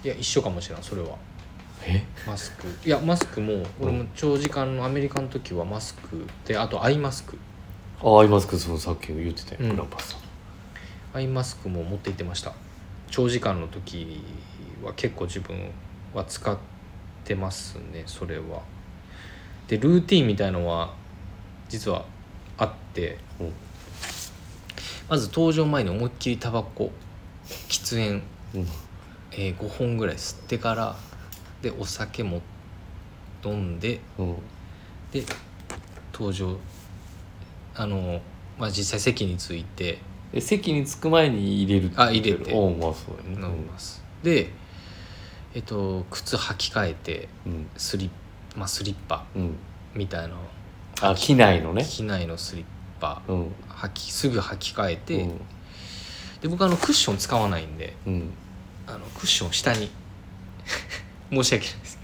[0.04, 1.16] いや一緒かもしれんそれは。
[1.84, 2.04] え？
[2.28, 2.68] マスク。
[2.84, 7.36] いやマスクも俺も長時間のアメリカの時はマスクであとアイマスク。
[8.00, 9.70] あアイマスクそのさっき言ってたよ、うん。
[9.70, 10.20] グランパスさん
[11.16, 12.52] アイマスクも持って行ってました。
[13.10, 14.20] 長時間の時
[14.84, 15.70] は結構自分
[16.12, 16.58] は使っ
[17.24, 18.60] てますねそれは。
[19.66, 20.92] でルーティンみたいのは
[21.70, 22.04] 実は
[22.58, 23.52] あってうん。
[25.08, 26.90] まず登場前に思いっきりタバコ
[27.48, 28.22] 喫煙、
[28.54, 28.68] うん。
[29.32, 30.96] えー5本ぐらい吸ってから
[31.62, 32.42] でお酒も
[33.42, 34.34] 飲んでうん。
[35.12, 35.24] で
[36.12, 36.58] 登場
[37.74, 38.20] あの
[38.58, 39.98] まあ実際席に着いて
[40.36, 42.52] で席に着く前に入れるあ入れて。
[42.52, 43.46] おうまあそうやね。
[43.46, 44.50] 飲みます、で
[45.54, 47.66] えっと靴履き替えてうん。
[47.74, 48.10] スリ,、
[48.54, 49.56] まあ、スリッパうん。
[49.94, 50.34] みたいな。
[51.00, 51.82] あ機内のね。
[51.82, 52.64] 機内のスリッ
[53.00, 53.22] パ。
[53.26, 53.46] うん。
[53.70, 55.28] 履きすぐ履き替えて、うん。
[56.42, 58.30] で僕あのクッション使わないんでうん。
[58.86, 59.90] あのクッションを下に。
[61.32, 61.98] 申し訳ないです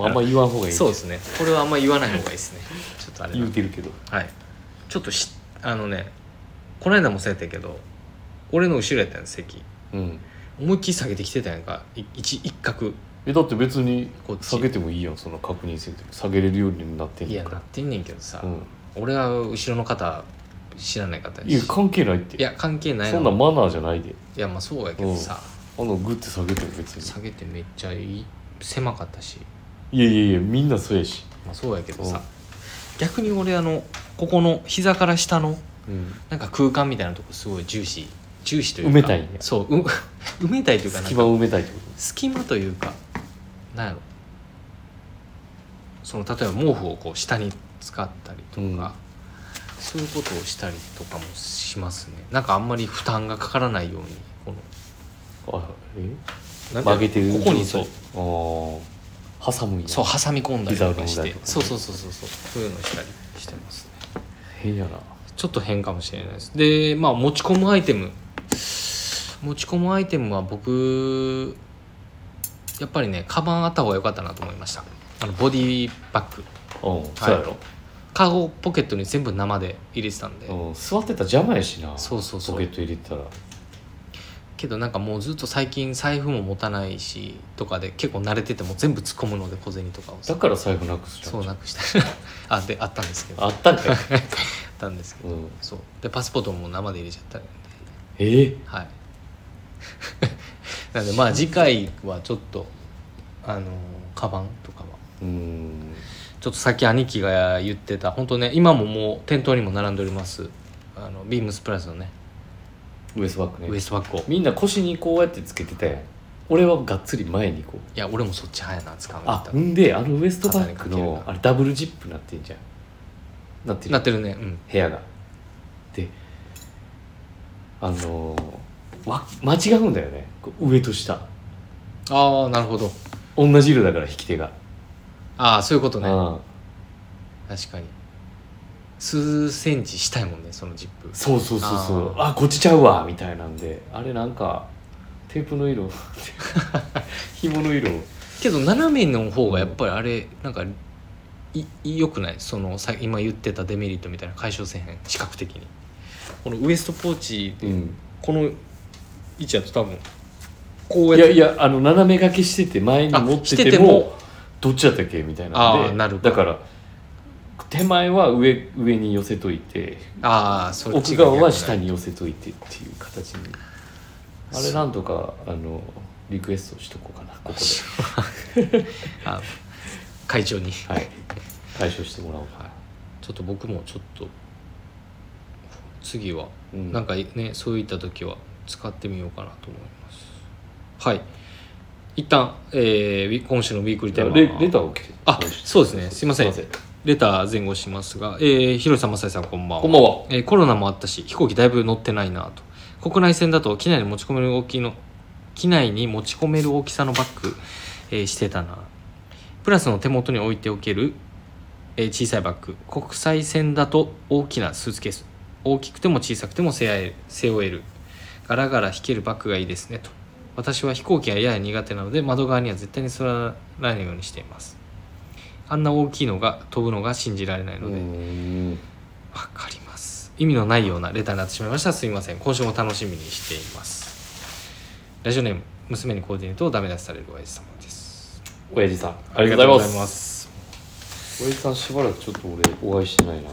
[0.00, 1.18] あんま言わん方がいいどそうですね。
[1.38, 2.60] これはあんま言わない方がいいですね。
[3.00, 3.38] ちょっとあれな。
[3.40, 3.90] 言うてるけど。
[4.12, 4.30] はい。
[4.88, 6.16] ちょっとしあのね
[6.80, 7.78] この間もそうやったけど
[8.52, 9.62] 俺の後ろやったん席。
[9.92, 10.18] うん。
[10.60, 11.82] 思いっきり下げてきてたやんか。
[11.94, 12.92] い一一角。
[13.26, 14.46] えだって別にこっち。
[14.46, 17.58] 下げてもいいやんその確認せんと下げれるようになってんいやねんから。
[17.58, 18.62] なってんねんけどさ、うん。
[18.96, 20.24] 俺は後ろの方
[20.76, 22.36] 知らない方いや関係ないって。
[22.36, 24.10] いや関係ないそんなんマナーじゃないで。
[24.10, 25.40] いやまあそうやけどさ、
[25.78, 27.02] あのグッて下げても別に。
[27.02, 28.24] 下げてめっちゃいい。
[28.60, 29.38] 狭かったし。
[29.92, 31.24] いやいやいやみんなそうやし。
[31.44, 32.22] まあそうやけどうんさ。
[32.98, 33.84] 逆に俺あの
[34.16, 35.58] ここの膝から下の
[35.88, 36.14] うん。
[36.30, 38.06] なんか空間みたいなとこすごい重視
[38.44, 38.90] 重視というか。
[38.92, 39.84] 埋めたいそうう
[40.40, 41.64] 埋めたいというか隙間を埋めたい
[41.96, 42.92] 隙間というか
[43.74, 43.98] なんやろ。
[46.04, 48.90] その例えば毛布をこう下に使ったりとか、うん。
[49.80, 52.14] そういうことをしたりとかもしますね。
[52.30, 54.08] なんかあんまり負担がかからないように
[54.44, 54.56] この。
[55.52, 56.74] とあえ？
[56.74, 57.86] なんて曲げてるここにそう。
[59.40, 61.34] 挟むそう挟み込んだりとかして。
[61.44, 62.28] そうそうそうそうそう。
[62.54, 64.22] そういうのしたりしてますね。
[64.60, 64.90] 変やな
[65.38, 66.52] ちょっと変かもしれないです。
[66.56, 68.10] でまあ持ち込むアイテム。
[69.40, 71.56] 持ち込むアイテムは僕
[72.80, 74.82] やっぱりねカバンあった方が良かったなと思いました。
[75.20, 76.42] あのボディバッグ。
[76.82, 77.56] うんそうやろ。
[78.12, 81.96] カゴポケットに全部生で入れてたんで、うん座ってたら邪魔やしな。
[81.96, 82.56] そうそうそう。
[82.56, 83.22] ポケット入れてたら。
[84.56, 90.18] けどなんかもうずっと最近財布も持たないしとかで結構慣れてても全部突っ込むので小銭とかを。
[90.26, 91.80] だから財布なくすじゃんそうなくした。
[92.56, 93.44] あであったんですけど。
[93.44, 93.88] ああったんかい、っ
[94.78, 95.78] たんですけどうん、そう。
[96.00, 97.38] でパスポートも生で入れちゃった。
[97.38, 97.48] んで
[98.18, 98.88] ええはい。
[100.92, 102.66] なんでまあ次回はちょっと
[103.44, 103.66] あの
[104.14, 104.86] カバンとかは。
[105.22, 105.94] うん。
[106.40, 110.48] ちょっとさっき兄貴が言ってた本当ね今ももう店頭にも並んでおります
[110.96, 112.10] あのビームスプラスのね。
[113.16, 113.68] ウエストバッグね。
[113.70, 114.24] ウエストバッグを。
[114.28, 116.00] みんな腰にこうやってつけてたやん。
[116.50, 117.96] 俺はがっつり前にこう。
[117.96, 121.04] いや俺もそっち早いな使うのあんであのウエストバッグかけるな。
[121.04, 122.58] のあれダブルジップなってんじゃん
[123.64, 123.90] なってる。
[123.92, 124.30] なってるね。
[124.30, 124.58] うん。
[124.70, 125.00] 部屋が。
[125.94, 126.08] で
[127.80, 130.26] あのーわ間違うんだよね。
[130.60, 131.14] 上と下。
[132.10, 132.90] ああなるほど。
[133.36, 134.50] 同じ色だから引き手が、
[135.36, 136.08] ああそういうことね。
[136.08, 136.38] うん。
[137.48, 137.86] 確かに。
[138.98, 141.08] 数センチしたいもんねそのジップ。
[141.12, 142.14] そうそうそうそう。
[142.18, 143.80] ああこっちちゃうわみたいなんで。
[143.92, 144.66] あれなんか
[145.28, 145.88] テープの色
[147.36, 147.90] 紐の色。
[148.40, 150.68] けど斜めの方がやっぱりあれなんかい
[151.84, 152.34] 良くない？
[152.38, 154.98] そのさ今言ってたデメリットみたいな解消せへん？
[155.06, 155.66] 視覚的に。
[156.44, 157.94] このウエストポーチで、うん。
[158.22, 158.42] この
[159.38, 159.96] 位置だと多分
[160.88, 164.12] こういやってやいやあの斜め掛けしてて前に持っててもも
[164.60, 165.22] どっちだったっけ？
[165.22, 166.58] みたいななるだから
[167.70, 173.52] 手前は上上に寄せといてああそ奥が側は下逆に寄せといてっていう形に。
[174.54, 175.82] あれなんとかあの
[176.30, 178.86] リクエストしとこうかなここで。
[179.26, 179.40] あ
[180.26, 180.72] 会長に。
[180.88, 181.06] はい
[181.78, 182.46] 解消してもらおう。
[182.46, 182.70] かな、
[183.20, 184.26] ちょっと僕もちょっと
[186.02, 186.92] 次はうん。
[186.92, 188.36] なんかねそういった時は
[188.66, 191.06] 使ってみようかなと思います。
[191.08, 191.20] はい。
[192.16, 195.14] 一旦、えー、今週のウィークリーテーマレレターを来て。
[195.24, 196.10] あそうですね。
[196.10, 196.52] すいません。
[197.04, 199.82] レター前後しますが、えー、広瀬さん、正井さん、こんばんは。
[199.82, 200.08] こんばんは。
[200.30, 202.50] えーコロナもあったし、飛行機だいぶ乗ってないな
[203.00, 203.08] と。
[203.08, 204.94] 国内線だと機内に持ち込める大きいの、
[205.54, 207.54] 機内に持ち込める大きさのバッグ、
[208.10, 208.78] えーしてたな。
[209.62, 211.14] プラスの手元に置いておける、
[211.98, 212.76] えー小さいバッグ。
[212.88, 215.26] 国際線だと大きなスーツケース。
[215.64, 217.14] 大きくても小さくても背負える。
[217.28, 217.82] 背負える
[218.46, 220.08] ガラガラ引けるバッグがいいですねと。
[220.56, 224.78] 私は飛行機がやや苦手なので窓側には絶対に座らないようにしています。
[225.70, 228.72] あんな大きいのが飛ぶのが信じられないので、ん
[229.34, 234.72] わかります意味のないようなレターになってしまいましたすいません今週も楽しみにしています
[235.22, 240.37] ラジオネーム娘にコーディネートをダメ出しされる親父様です親父さんありがとうございます
[241.40, 243.50] 親父さんしばらくちょっと俺お会いしてないな。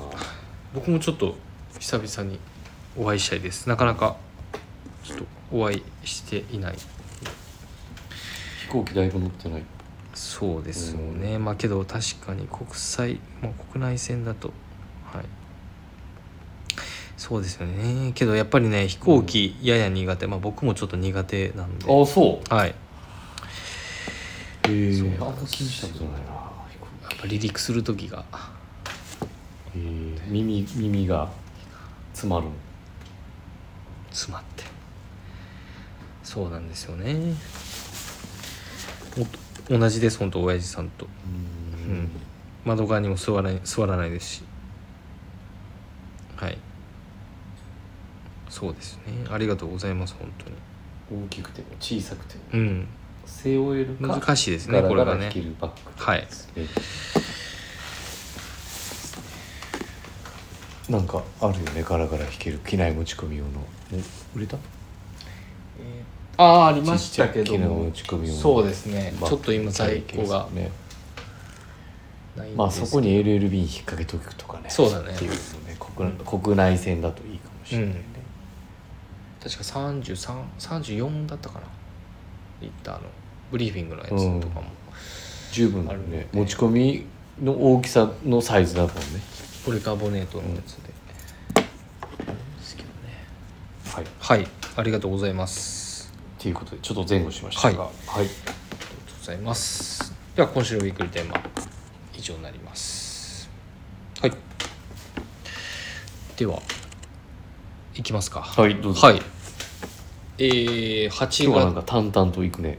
[0.74, 1.36] 僕もちょっと
[1.78, 2.40] 久々に
[2.98, 3.70] お会いしたいです。
[3.70, 4.18] なかなか
[5.04, 6.76] ちょっとお会いしていない。
[8.62, 9.64] 飛行機だいぶ乗ってない。
[10.16, 14.54] そうですよね、まあけど確かに国際、まあ、国内線だと
[15.14, 15.26] はい。
[17.18, 18.14] そうですよね。
[18.16, 21.86] けどやっぱりね飛行機やや苦手、まあ僕もちょっと苦手なんで。
[21.88, 22.54] ああそう。
[22.54, 22.70] はい。
[22.70, 22.74] へ
[24.70, 25.18] え。
[25.20, 26.35] あんま気にしたことないな
[27.26, 28.24] ぱ離陸する時が。
[29.76, 31.30] え耳耳が
[32.14, 32.48] 詰まる。
[34.12, 34.64] 詰まって。
[36.24, 37.36] そうなんですよね。
[39.70, 41.10] お同じです本当親父さんと、う
[41.90, 42.10] うん、
[42.64, 44.44] 窓側にも座らない座らないですし。
[46.36, 46.58] はい。
[48.50, 49.26] そうですね。
[49.30, 50.50] ありがとうございます本当
[51.18, 51.24] に。
[51.26, 52.42] 大きくても小さくても。
[52.54, 52.88] うん
[53.26, 54.20] 背負えるか？
[54.20, 55.32] 難しいですねこれがね。
[55.96, 56.28] はい。
[60.90, 63.50] なんかあるよねガラガラ引ける機内持ち込み用の。
[63.94, 64.02] え
[64.36, 64.58] 売れた？
[66.38, 67.92] ああありましたけども。
[68.26, 69.14] そうですね。
[69.26, 70.72] ちょっと今在庫がね。
[72.56, 74.70] まあそこに LLB に引っ掛けとくとかね。
[74.70, 75.14] そうだね。
[75.14, 78.04] っていうのね国国内線だといいかもしれないね、
[79.42, 81.66] 確か3334だったかな
[82.62, 83.04] 行ったあの。
[83.52, 84.10] ブリーフィングのやつ
[84.42, 84.64] とかも、
[85.52, 86.18] 十分あるね。
[86.18, 87.06] ね持ち込み
[87.42, 88.96] の大きさのサイズだもんね。
[89.66, 90.94] ポリカーボネートのやつで、
[91.56, 92.94] あるんですけどね。
[93.86, 94.04] はい。
[94.04, 94.48] っはい。
[94.78, 96.12] ありがとうございます。
[96.38, 97.84] ていうことでちょっと前後しましたが。
[97.84, 98.54] ははい、ありがと
[99.16, 100.14] うございます。
[100.36, 101.42] では今週のウィークリーテーマ
[102.16, 103.50] 以上になります。
[104.22, 104.34] はい。
[106.36, 106.62] では
[107.96, 108.42] いきますか。
[108.42, 109.08] はいどうぞ。
[109.08, 109.35] はい
[110.38, 112.78] えー、8今日はなん月か淡々といくね。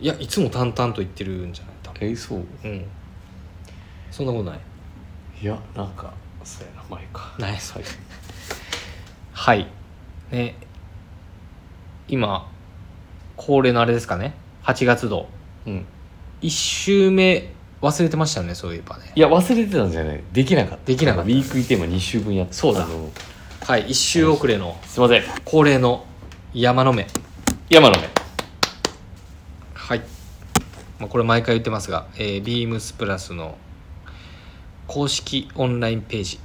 [0.00, 1.74] いやいつも淡々と言ってるんじゃない？
[1.82, 2.10] 多分。
[2.10, 2.44] えそう。
[2.64, 2.84] うん。
[4.10, 4.60] そんなことない？
[5.42, 6.12] いやなんか
[6.44, 7.34] そうやな前か。
[7.38, 7.84] ないそれ
[9.32, 9.66] はい。
[10.32, 10.56] ね。
[12.08, 12.50] 今
[13.36, 15.28] 恒例のあれですかね？8月度。
[15.66, 15.86] うん。
[16.42, 18.54] 1週目忘れてましたよね？
[18.56, 19.12] そういえばね。
[19.14, 20.22] いや忘れてたんじゃない。
[20.32, 20.84] できなかった。
[20.86, 21.28] できなかった。
[21.28, 22.84] ウィークリーテーマ2週分やってそうだ。
[22.84, 23.10] あの
[23.62, 23.86] はい。
[23.86, 25.22] 1週遅れのすいません。
[25.44, 26.04] 恒例の
[26.54, 27.06] 山の目。
[27.68, 28.08] 山の目。
[29.74, 29.98] はい、
[30.98, 33.58] まあ、これ毎回言ってますが、えー、ビームスプラスの
[34.86, 36.40] 公式オンラインページ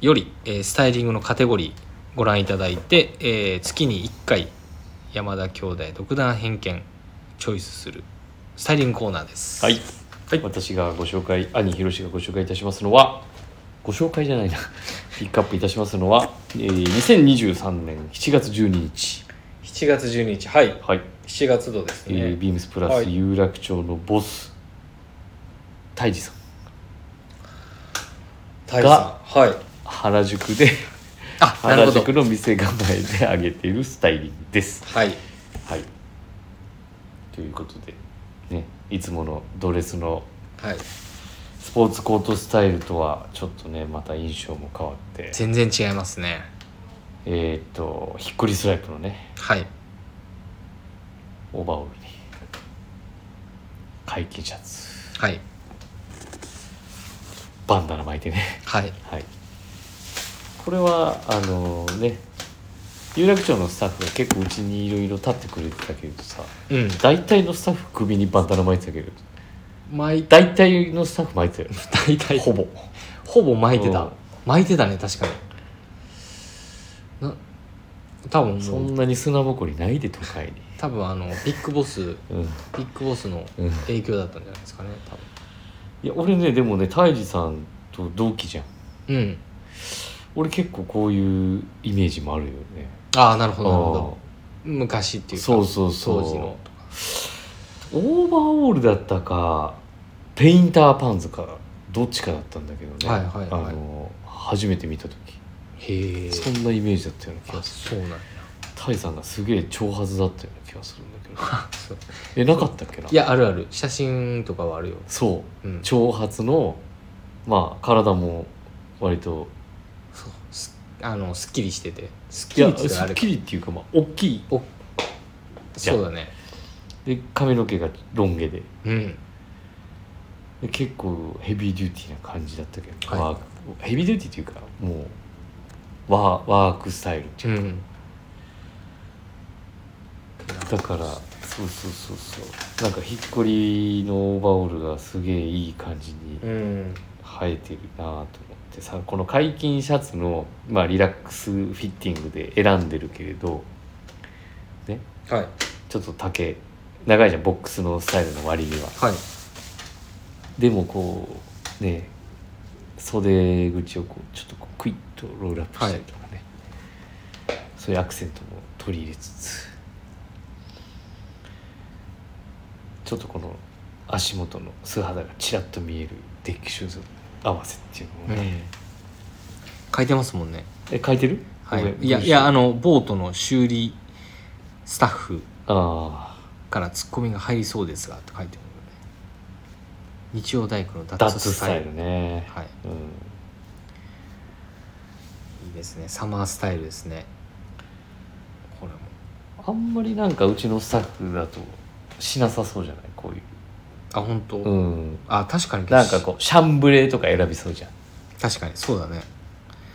[0.00, 4.48] より、えースタイリングのカテゴリーご覧いただいて、えー月に1回
[5.12, 6.82] 山田兄弟独断偏見
[7.38, 8.04] チョイスする
[8.56, 9.62] スタイリングコーナーです。
[9.64, 9.78] はい、
[10.30, 10.40] はい。
[10.42, 13.22] 私がご紹介兄ひろしがご紹介いたしますのは
[13.82, 14.58] ご紹介じゃないな。
[15.18, 19.24] ピックアップいたしますのは、えー、2023年7月12日
[19.62, 20.74] 7月12日はい。
[20.80, 23.04] はい、7月度ですえーね、ビームスプラはい。
[23.04, 24.52] ス有楽町のボス
[25.94, 26.34] 泰治さん。
[28.66, 29.38] 大地さん。
[29.40, 29.56] はい。
[29.84, 30.70] 原宿で
[31.38, 34.82] 原宿の店構えで上げているスタイリングです。
[34.86, 35.08] はい。
[35.66, 35.84] はい。
[37.32, 37.94] ということで
[38.50, 40.22] ねいつものドレスの
[40.60, 40.76] はい
[41.70, 45.30] スポーツコートスタイルとはちょっとねまた印象も変わって。
[45.32, 46.40] 全然違いますね。
[47.26, 49.64] えーっとひっくりストライプのねはい。
[51.52, 52.06] オーバーオールに
[54.04, 55.20] 解禁シャツ。
[55.20, 55.38] はい。
[57.68, 58.42] バンダナ巻いてね。
[58.64, 58.92] はい。
[59.08, 59.24] はい。
[60.64, 62.18] これはあのね
[63.14, 66.88] 有楽町のスタッフが結構うちにいろいろ立ってくれてたけどさうん。
[66.98, 69.12] 大体のスタッフ首にバンダナ巻いてたけど
[69.92, 71.68] 巻い大体のスタッフ巻いてたよ
[72.06, 72.38] 大体。
[72.38, 72.66] ほぼ。
[73.26, 74.10] ほぼ巻いてた、うん。
[74.46, 75.32] 巻いてたね確かに。
[77.28, 77.34] な
[78.28, 80.52] 多分そんなに砂ぼこりないで都会に。
[80.78, 82.16] 多分あのビッグボスうん。
[82.76, 83.70] ビッグボスのうん。
[83.70, 85.16] 影響だったんじゃないですかね多
[86.06, 87.58] いや俺ねでもね泰治さん
[87.92, 88.64] と同期じゃん。
[89.06, 89.36] 分うん。
[90.36, 92.88] 俺結構こういうイメージもあるよね。
[93.16, 94.18] ああなるほどなるほど。
[94.64, 96.22] 昔っていうかそうそうそう。
[96.22, 96.56] 当時の
[97.92, 99.74] オーバーオールだったか
[100.40, 101.46] ペインターパンツか
[101.92, 103.64] どっちかだったんだけどね、はいはいはい。
[103.68, 105.14] あの初めて見た時。
[105.76, 106.32] へえ。
[106.32, 108.16] そんなイメージだったような気あがすそうなんや。
[108.16, 108.22] る
[108.74, 110.32] タイさんがすげえ長髪だったような
[110.66, 111.42] 気がするんだけど。
[111.78, 111.98] そう。
[112.36, 113.08] えなかったっけな？
[113.10, 113.66] いやあるある。
[113.70, 114.96] 写真とかはあるよ。
[115.06, 115.68] そう。
[115.68, 115.80] うん。
[115.82, 116.74] 長髪の
[117.46, 118.46] まあ体も
[118.98, 119.46] 割と。
[120.14, 120.30] そう。
[120.50, 122.08] すあのすっきりしてて。
[122.30, 124.44] すっいきりやすっきりっていうかまあ大きい。
[124.50, 124.62] お
[125.76, 126.30] そうだね。
[127.04, 128.62] で髪の毛がロン毛で。
[128.86, 129.18] うん
[130.60, 133.20] で結構ヘビーデューティーな感じだったけど、はい。
[133.20, 133.42] ワーク
[133.78, 135.06] ヘビーデューティーっていうかも
[136.08, 137.80] うワーワークスタイルっていうか、うん。
[140.78, 142.82] だからそうそうそうそう。
[142.82, 146.94] なんかひっこりのオーバーオールがすげえいい感じにうん。
[147.22, 148.26] 生えてるなと思っ
[148.72, 148.80] て。
[148.80, 153.62] さこの解禁シャツの、まあ、リラックスフィッティングで選んでるけれど
[154.86, 155.00] ね。
[155.28, 155.46] はい。
[155.88, 156.56] ちょっと丈
[157.06, 158.88] 長いじゃんボックスのスタイルの割には。
[158.88, 159.39] はい
[160.60, 161.26] でもこ
[161.80, 162.06] うね
[162.98, 166.42] 袖口をこうちょっとこうクイッとロールアップしたりとかね、
[167.78, 169.70] そういうアクセントも取り入れつつ。
[173.06, 173.56] ちょっとこの
[174.06, 176.10] 足元の素肌がちらっと見える
[176.44, 177.00] デッキシューズ
[177.42, 178.62] 合わせっていうのをね、
[179.96, 180.64] 書いてますもんね。
[180.92, 181.42] え書いてる？
[181.64, 181.96] はい。
[182.00, 183.94] いやいやあのボートの修理
[184.84, 188.69] スタッフあからツッコミが入りそうですがって書いてある
[190.32, 192.66] 日曜大工の脱ッツスタタイルルね、はい。
[192.84, 192.90] うん。
[195.68, 196.04] いいですね。
[196.08, 197.26] サマースタイルですね。
[198.80, 198.98] これも。
[199.66, 201.58] あんまりなんかうちのスタッフだと
[202.18, 203.04] しなさそうじゃない？
[203.16, 203.42] こういう。
[204.12, 205.18] あ本当、うん。
[205.28, 205.86] あ確かに。
[205.86, 207.90] なんかこうシャンブレーとか選びそうじゃん。
[208.40, 209.22] 確かにそうだね。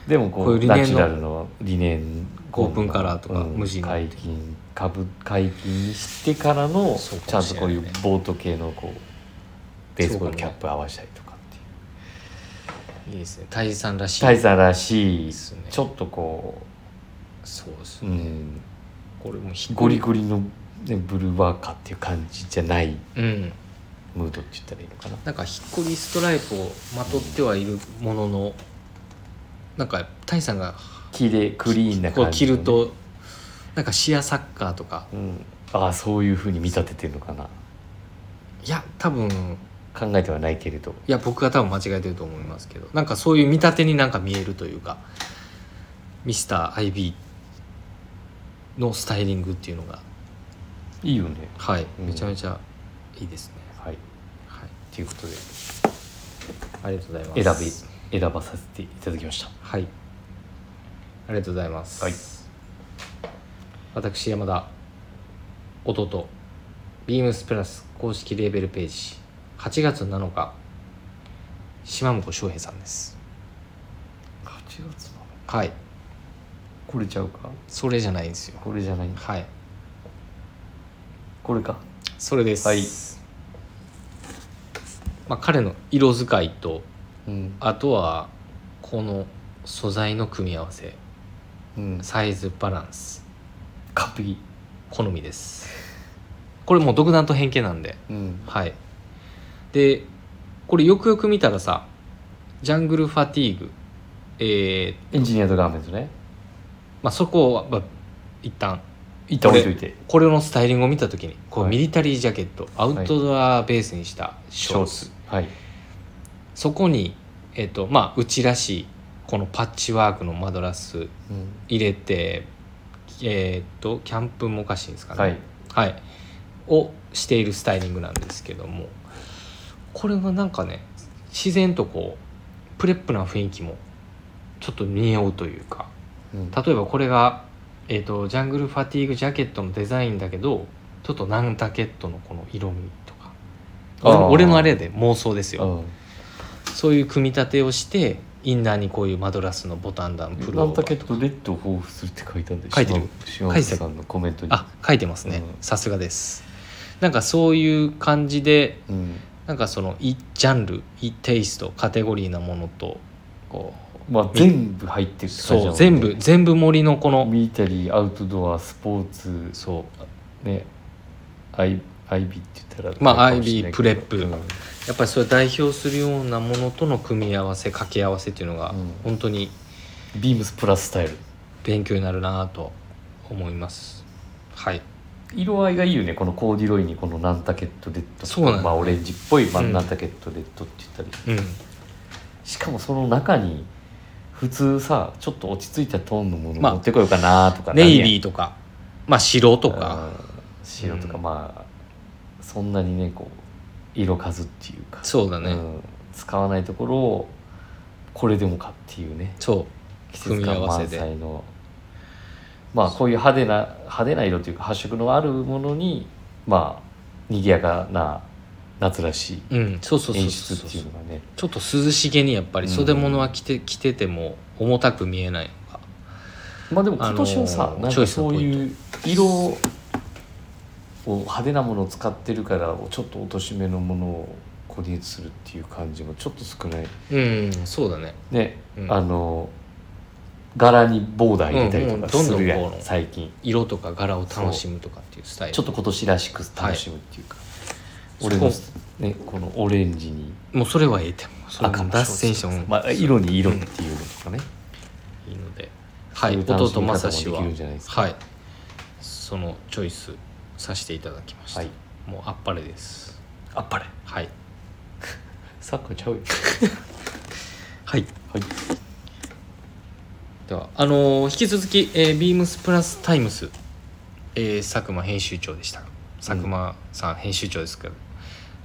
[0.07, 3.55] でもこうこういうリネンのナチュラルの理念オープンカラーとかうん。
[3.55, 3.87] 無地の。
[3.87, 9.14] 解禁株解禁にしてからのそうちゃんとこういうボート系のこう
[9.95, 11.35] ベースボールキャップ合わせたりとかっ
[13.05, 13.13] ていう。
[13.13, 13.47] いいですね。
[13.49, 14.21] タイさんらしい。
[14.21, 15.27] タイさんらしい。
[15.27, 15.33] ね。
[15.69, 16.61] ちょっとこ
[17.43, 18.61] う、そうですね、うん、
[19.21, 20.39] これもひゴリゴリの、
[20.85, 23.53] ね、ブルーワーカーっていう感じじゃないうん。
[24.15, 25.17] ムードって言ったらいいのかな。
[25.25, 28.53] なんかひっこりストライプをまとってはいるものの
[29.77, 30.75] なんかタイさんが
[31.11, 32.93] 綺麗クリーンな感じのね、着ると
[33.75, 35.07] なんかシアサッカーとか。
[35.13, 37.49] うん、ああそういうふうに見立ててるのかな。
[38.65, 39.29] いや多分
[39.97, 40.93] 考えてはないけれど。
[41.07, 42.87] いや僕が多分間違えてると思いますけど。
[42.93, 44.97] なんかそういう見立てになんか見えるというか
[46.25, 47.13] ミスター IB
[48.77, 49.99] のスタイリングっていうのが。
[51.03, 51.47] いいよね。
[51.57, 51.85] はい。
[51.99, 52.07] うん。
[52.07, 52.59] めちゃめちゃ
[53.19, 53.97] いいですね、はい。
[54.47, 55.33] はい、ということで。
[56.83, 57.59] ありがとうございます。
[57.69, 59.49] 選び選ばさせていただきました。
[59.61, 59.87] はい。
[61.27, 62.13] ありがとうございます、はい。
[63.93, 64.67] 私山田。
[65.85, 66.27] 弟。
[67.05, 69.24] ビームスプラス公式レーベルページ
[69.57, 70.53] 8月7日
[71.83, 73.17] 島本翔平さんです。
[74.43, 75.71] 8月のはい。
[76.87, 77.49] これちゃうか？
[77.67, 78.59] それじゃないんですよ。
[78.63, 79.45] これじゃないはい。
[81.43, 81.77] これか？
[82.17, 82.81] それです、はい。
[85.27, 86.81] まあ、彼の色使いと
[87.27, 87.55] うん。
[87.59, 88.29] あとは
[88.81, 89.25] この
[89.65, 90.95] 素材の組み合わせ。
[91.77, 91.99] うん。
[92.03, 93.25] サイズバランス。
[93.93, 94.37] 完璧。
[94.91, 95.67] 好みです。
[96.65, 97.97] これもう独断と偏見なんで。
[98.09, 98.41] うん。
[98.45, 98.73] はい
[99.75, 100.03] で
[100.67, 101.85] これよくよく見たらさ
[102.61, 103.71] ジャングルファティーグ。
[104.39, 106.07] えーエンジニアードガーメントね。
[107.03, 107.81] まあ、そこは、まあ、
[108.41, 108.79] 一旦
[109.27, 109.93] 一旦置いといて。
[110.07, 111.71] これのスタイリングを見た時にこう、はい。
[111.71, 115.47] ミリタリージャケットアウトドアベースにしたショーツ、はい。
[116.53, 117.13] そこに、
[117.53, 118.87] えっとまあ、うちらしい
[119.27, 121.07] このパッチワークのマドラスうん。
[121.67, 122.47] 入れて
[123.21, 125.21] えっとキャンプモカシンですかね。
[125.21, 125.37] はい。
[125.67, 126.01] はい、
[126.67, 128.87] をしているスタイリングなんですけども
[129.95, 130.83] これがなんかね
[131.29, 133.75] 自然とこうプレップな雰囲気も
[134.59, 135.87] ちょっと似合うというか。
[136.33, 136.51] うん。
[136.51, 137.45] 例えばこれが、
[137.87, 140.67] えー、とジャングルファティーグジャケットのデザインだけど
[141.03, 143.31] ちょっとナンタケットのこの色味とか。
[144.29, 145.65] 俺のあれで妄想ですよ。
[145.65, 146.73] うん。
[146.73, 153.07] そういう組み立てをしてインナーにこういうマドラスのボタンダウンプルナンタケットレッドを抱負するって書いたんで書いてる。
[153.25, 154.51] 島本さんのコメントに。
[154.51, 155.37] あ書いてますね。
[155.37, 155.43] うん。
[155.61, 156.43] さすがです。
[156.99, 159.15] なんかそういう感じでうん
[159.47, 162.97] なんかそのイジャンルイテイストカテゴリーなものと
[163.49, 163.73] こ
[164.09, 165.61] まあ全部入ってるうってね。
[165.61, 169.85] そう全部全部森のこのミリタリーアウトドアスポーツそ
[170.43, 170.47] う。
[170.47, 170.65] ね
[171.53, 174.19] アイアイビーって言ったらまあアイビープレップ。
[174.19, 178.91] やっぱりそれを代表するようなものとの組み合わせ掛け合わせっていうのがうん。
[179.03, 179.49] 本当に
[180.15, 181.17] うんビームスプラススタイル。
[181.63, 182.71] 勉強になるなと
[183.29, 184.05] 思います。
[184.53, 184.81] はい
[185.35, 191.45] 色合いがいいよねこのコーデュロイにこのナンタケットレッドそうなんだまあオレンジっぽい、まあ、うんナンタケットレッドって言ったり、うん。
[192.43, 193.65] しかもその中に
[194.31, 197.73] 普通さちょっと落ち着いたトーンのものまあ持ってこようかなとか。
[197.73, 198.55] ネイビーとか。
[199.07, 200.09] まあ白とか。
[200.63, 201.65] 白とか、うんまあ
[202.41, 204.99] そんなにねこう色数っていうか。
[205.03, 205.81] そうだね、ん。
[206.13, 207.27] 使わないところを
[208.13, 209.35] これでもかっていうね。
[209.39, 209.67] そ
[210.11, 210.13] う。
[210.13, 211.43] 季節組み合わせで載の
[212.75, 216.05] まあこういう派手な派手な色というか発色のあるものに
[216.45, 216.83] まあ
[217.29, 218.21] 賑やかな
[218.81, 221.21] 夏らしい演出っていうのがね。
[221.37, 225.79] ちょっと涼しげにやっぱり袖物は着て,、着てても重たく見えないのが
[226.69, 229.57] まあでも今年はさ、あのーなんかそういう色を
[231.05, 234.35] 派手なものを使ってるからちょっと落としめのものを
[234.67, 236.87] コーディネートするっていう感じもちょっと少ない。
[237.11, 238.13] うんそうだね。
[238.31, 238.91] ね、うん。
[238.91, 239.47] あの
[240.57, 243.31] 柄にボーダー入れたりとかうんうんどんするやん、どんこう最近。
[243.43, 245.53] 色とか柄を楽しむとかっていうスタイル。
[245.55, 247.37] ちょっと今年らしく楽しむっていうか、
[248.21, 248.25] い。
[248.25, 248.61] 俺のそ
[248.99, 250.33] ねこのオレンジに。
[250.53, 252.65] もうそれはええても赤もも脱線しても。
[252.67, 254.39] まあ、色に色っていうのとかね、
[255.27, 255.69] いいので、
[256.13, 256.37] はい。
[256.37, 257.41] 弟正志は。
[257.41, 258.15] はい。
[259.01, 260.11] そのチョイス
[260.57, 261.69] させていただきました、はい。
[262.07, 263.19] もうあっぱれです。
[263.53, 263.85] あっぱれ。
[264.05, 264.29] はい。
[265.59, 266.19] サッカーちゃうよ。
[267.83, 268.05] はい。
[268.31, 268.84] はい
[270.47, 273.49] ではあのー引き続き、えー、ビームスプラスタイムス、
[274.35, 275.81] えー佐久間編集長でした。
[276.17, 277.93] 佐久間さん編集長ですけど、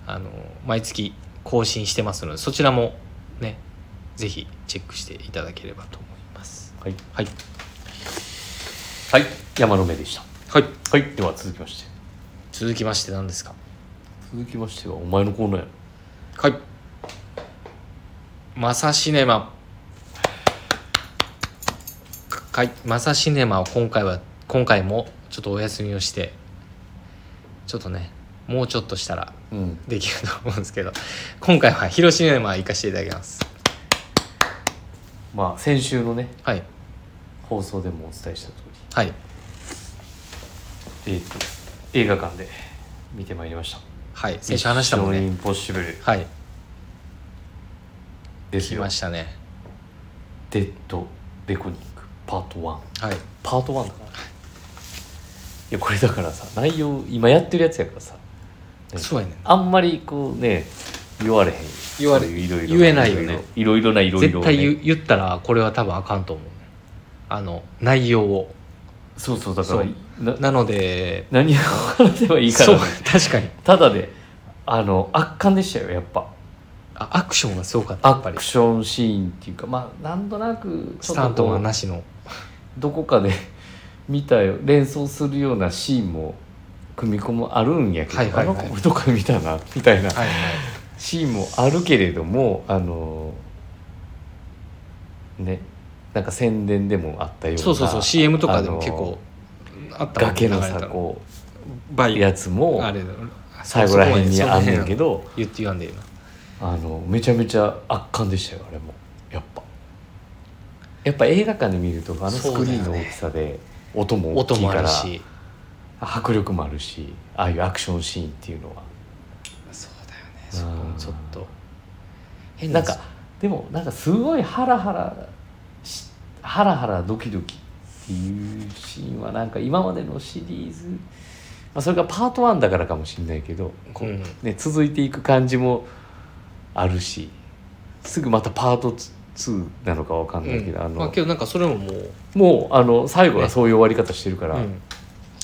[0.06, 0.32] あのー
[0.66, 2.92] 毎月更新してますのでそちらも
[3.40, 3.58] ね
[4.16, 6.74] ぜひチェックしていただければと思います。
[6.80, 7.26] はい、はい。
[9.12, 9.24] はい、
[9.58, 10.22] 山の目でした。
[10.50, 10.64] はい。
[10.92, 11.16] はい。
[11.16, 11.90] では続きまして。
[12.52, 13.54] 続きまして何ですか？
[14.34, 15.66] 続きましてはお前のコーナーや
[16.36, 16.54] はい。
[18.54, 19.50] マサシネマ
[22.52, 26.32] はいマサシネマを今回は今回もちょっとお休みをして
[27.66, 28.10] ちょっとね
[28.48, 29.78] もうちょっとしたらうん。
[29.86, 30.92] できると思うんですけど
[31.40, 33.40] 今回は広シネマ行かせていただきます。
[35.34, 36.62] まあ先週のねはい。
[37.44, 38.54] 放送でもお伝えした通
[38.94, 39.06] はい。
[39.06, 39.12] り
[41.06, 41.38] えーと
[41.92, 42.48] 映画館で
[43.14, 43.78] 見てまいりました。
[44.14, 44.38] はい。
[44.40, 45.22] 先週話したもんね。
[45.22, 45.96] インポッシブル。
[46.02, 46.26] はい。
[48.50, 48.80] 来ですよ。
[48.80, 49.36] ましたね。
[50.50, 51.06] デッド
[51.46, 51.89] レコニング
[52.30, 52.78] パート1は
[53.12, 53.16] い。
[53.42, 53.90] パート1だ。
[53.90, 58.14] からいやこれだからさ内容今やってるやつやからさ。
[58.92, 58.98] ね。
[58.98, 59.36] そうやねん。
[59.42, 60.64] あんまりこうね
[61.20, 61.58] 言われへん。
[61.98, 63.42] 言われいろいろ言えないよね。
[63.56, 66.50] いろいろないろいろ絶対言言ったらこれは多分あかんと思うね
[67.28, 68.54] あの内容を。
[69.16, 73.48] そうそうだからななので何を話せばいいかそうら確かに。
[73.64, 74.12] ただで
[74.66, 76.26] あの圧巻でしたよやっぱ。
[77.00, 82.02] あアクションがすごかったアクションシーンっていうかまあなんとなくスタントがなしの
[82.80, 83.30] どこかで
[84.08, 86.34] 見たよ連想するようなシーンも
[86.96, 88.56] 組み込むあるんやけど、はいはいはい。
[88.56, 90.28] あの子俺どっかで見たなみたいなはいはい。
[90.98, 93.32] シーンもあるけれどもあの
[95.38, 95.60] ね
[96.12, 99.18] なんか宣伝でもあったようなそうそうそう CM とかでも結構
[99.92, 101.20] あった崖のさこ
[101.96, 103.00] うやつもあれ
[103.62, 106.00] 最後らへんにあんねんけどど言って言わんでいいな。
[106.62, 108.92] あのめちゃめちゃ圧巻でしたよあれも。
[109.30, 109.62] やっぱ
[111.04, 113.58] やっぱ映画館で見るとあのスクリーンの大きさで
[113.94, 115.20] 音も大音もあきいから、るし。
[116.00, 118.82] 迫力もあるしああいうアクションシーンっていうのは。
[119.70, 120.48] そうだよね。
[120.50, 121.46] そこもちょっと。
[122.56, 122.98] 変なんか
[123.40, 125.28] でもなんかすごいハラハラ
[125.82, 126.08] し
[126.42, 127.58] ハラハラドキドキっ
[128.06, 130.98] ていうシーンはなんか今までのシリーズ、ま
[131.76, 135.86] あ、それがパート1だからかもしれないけどこう、うんね、続いていく感じも
[136.74, 137.30] あるし
[138.02, 139.12] すぐまたパート2
[139.84, 144.80] なのかわかんないけど、あのまあけどなんかそれももう、もうあの最後はそういう終わり方してるから、うん。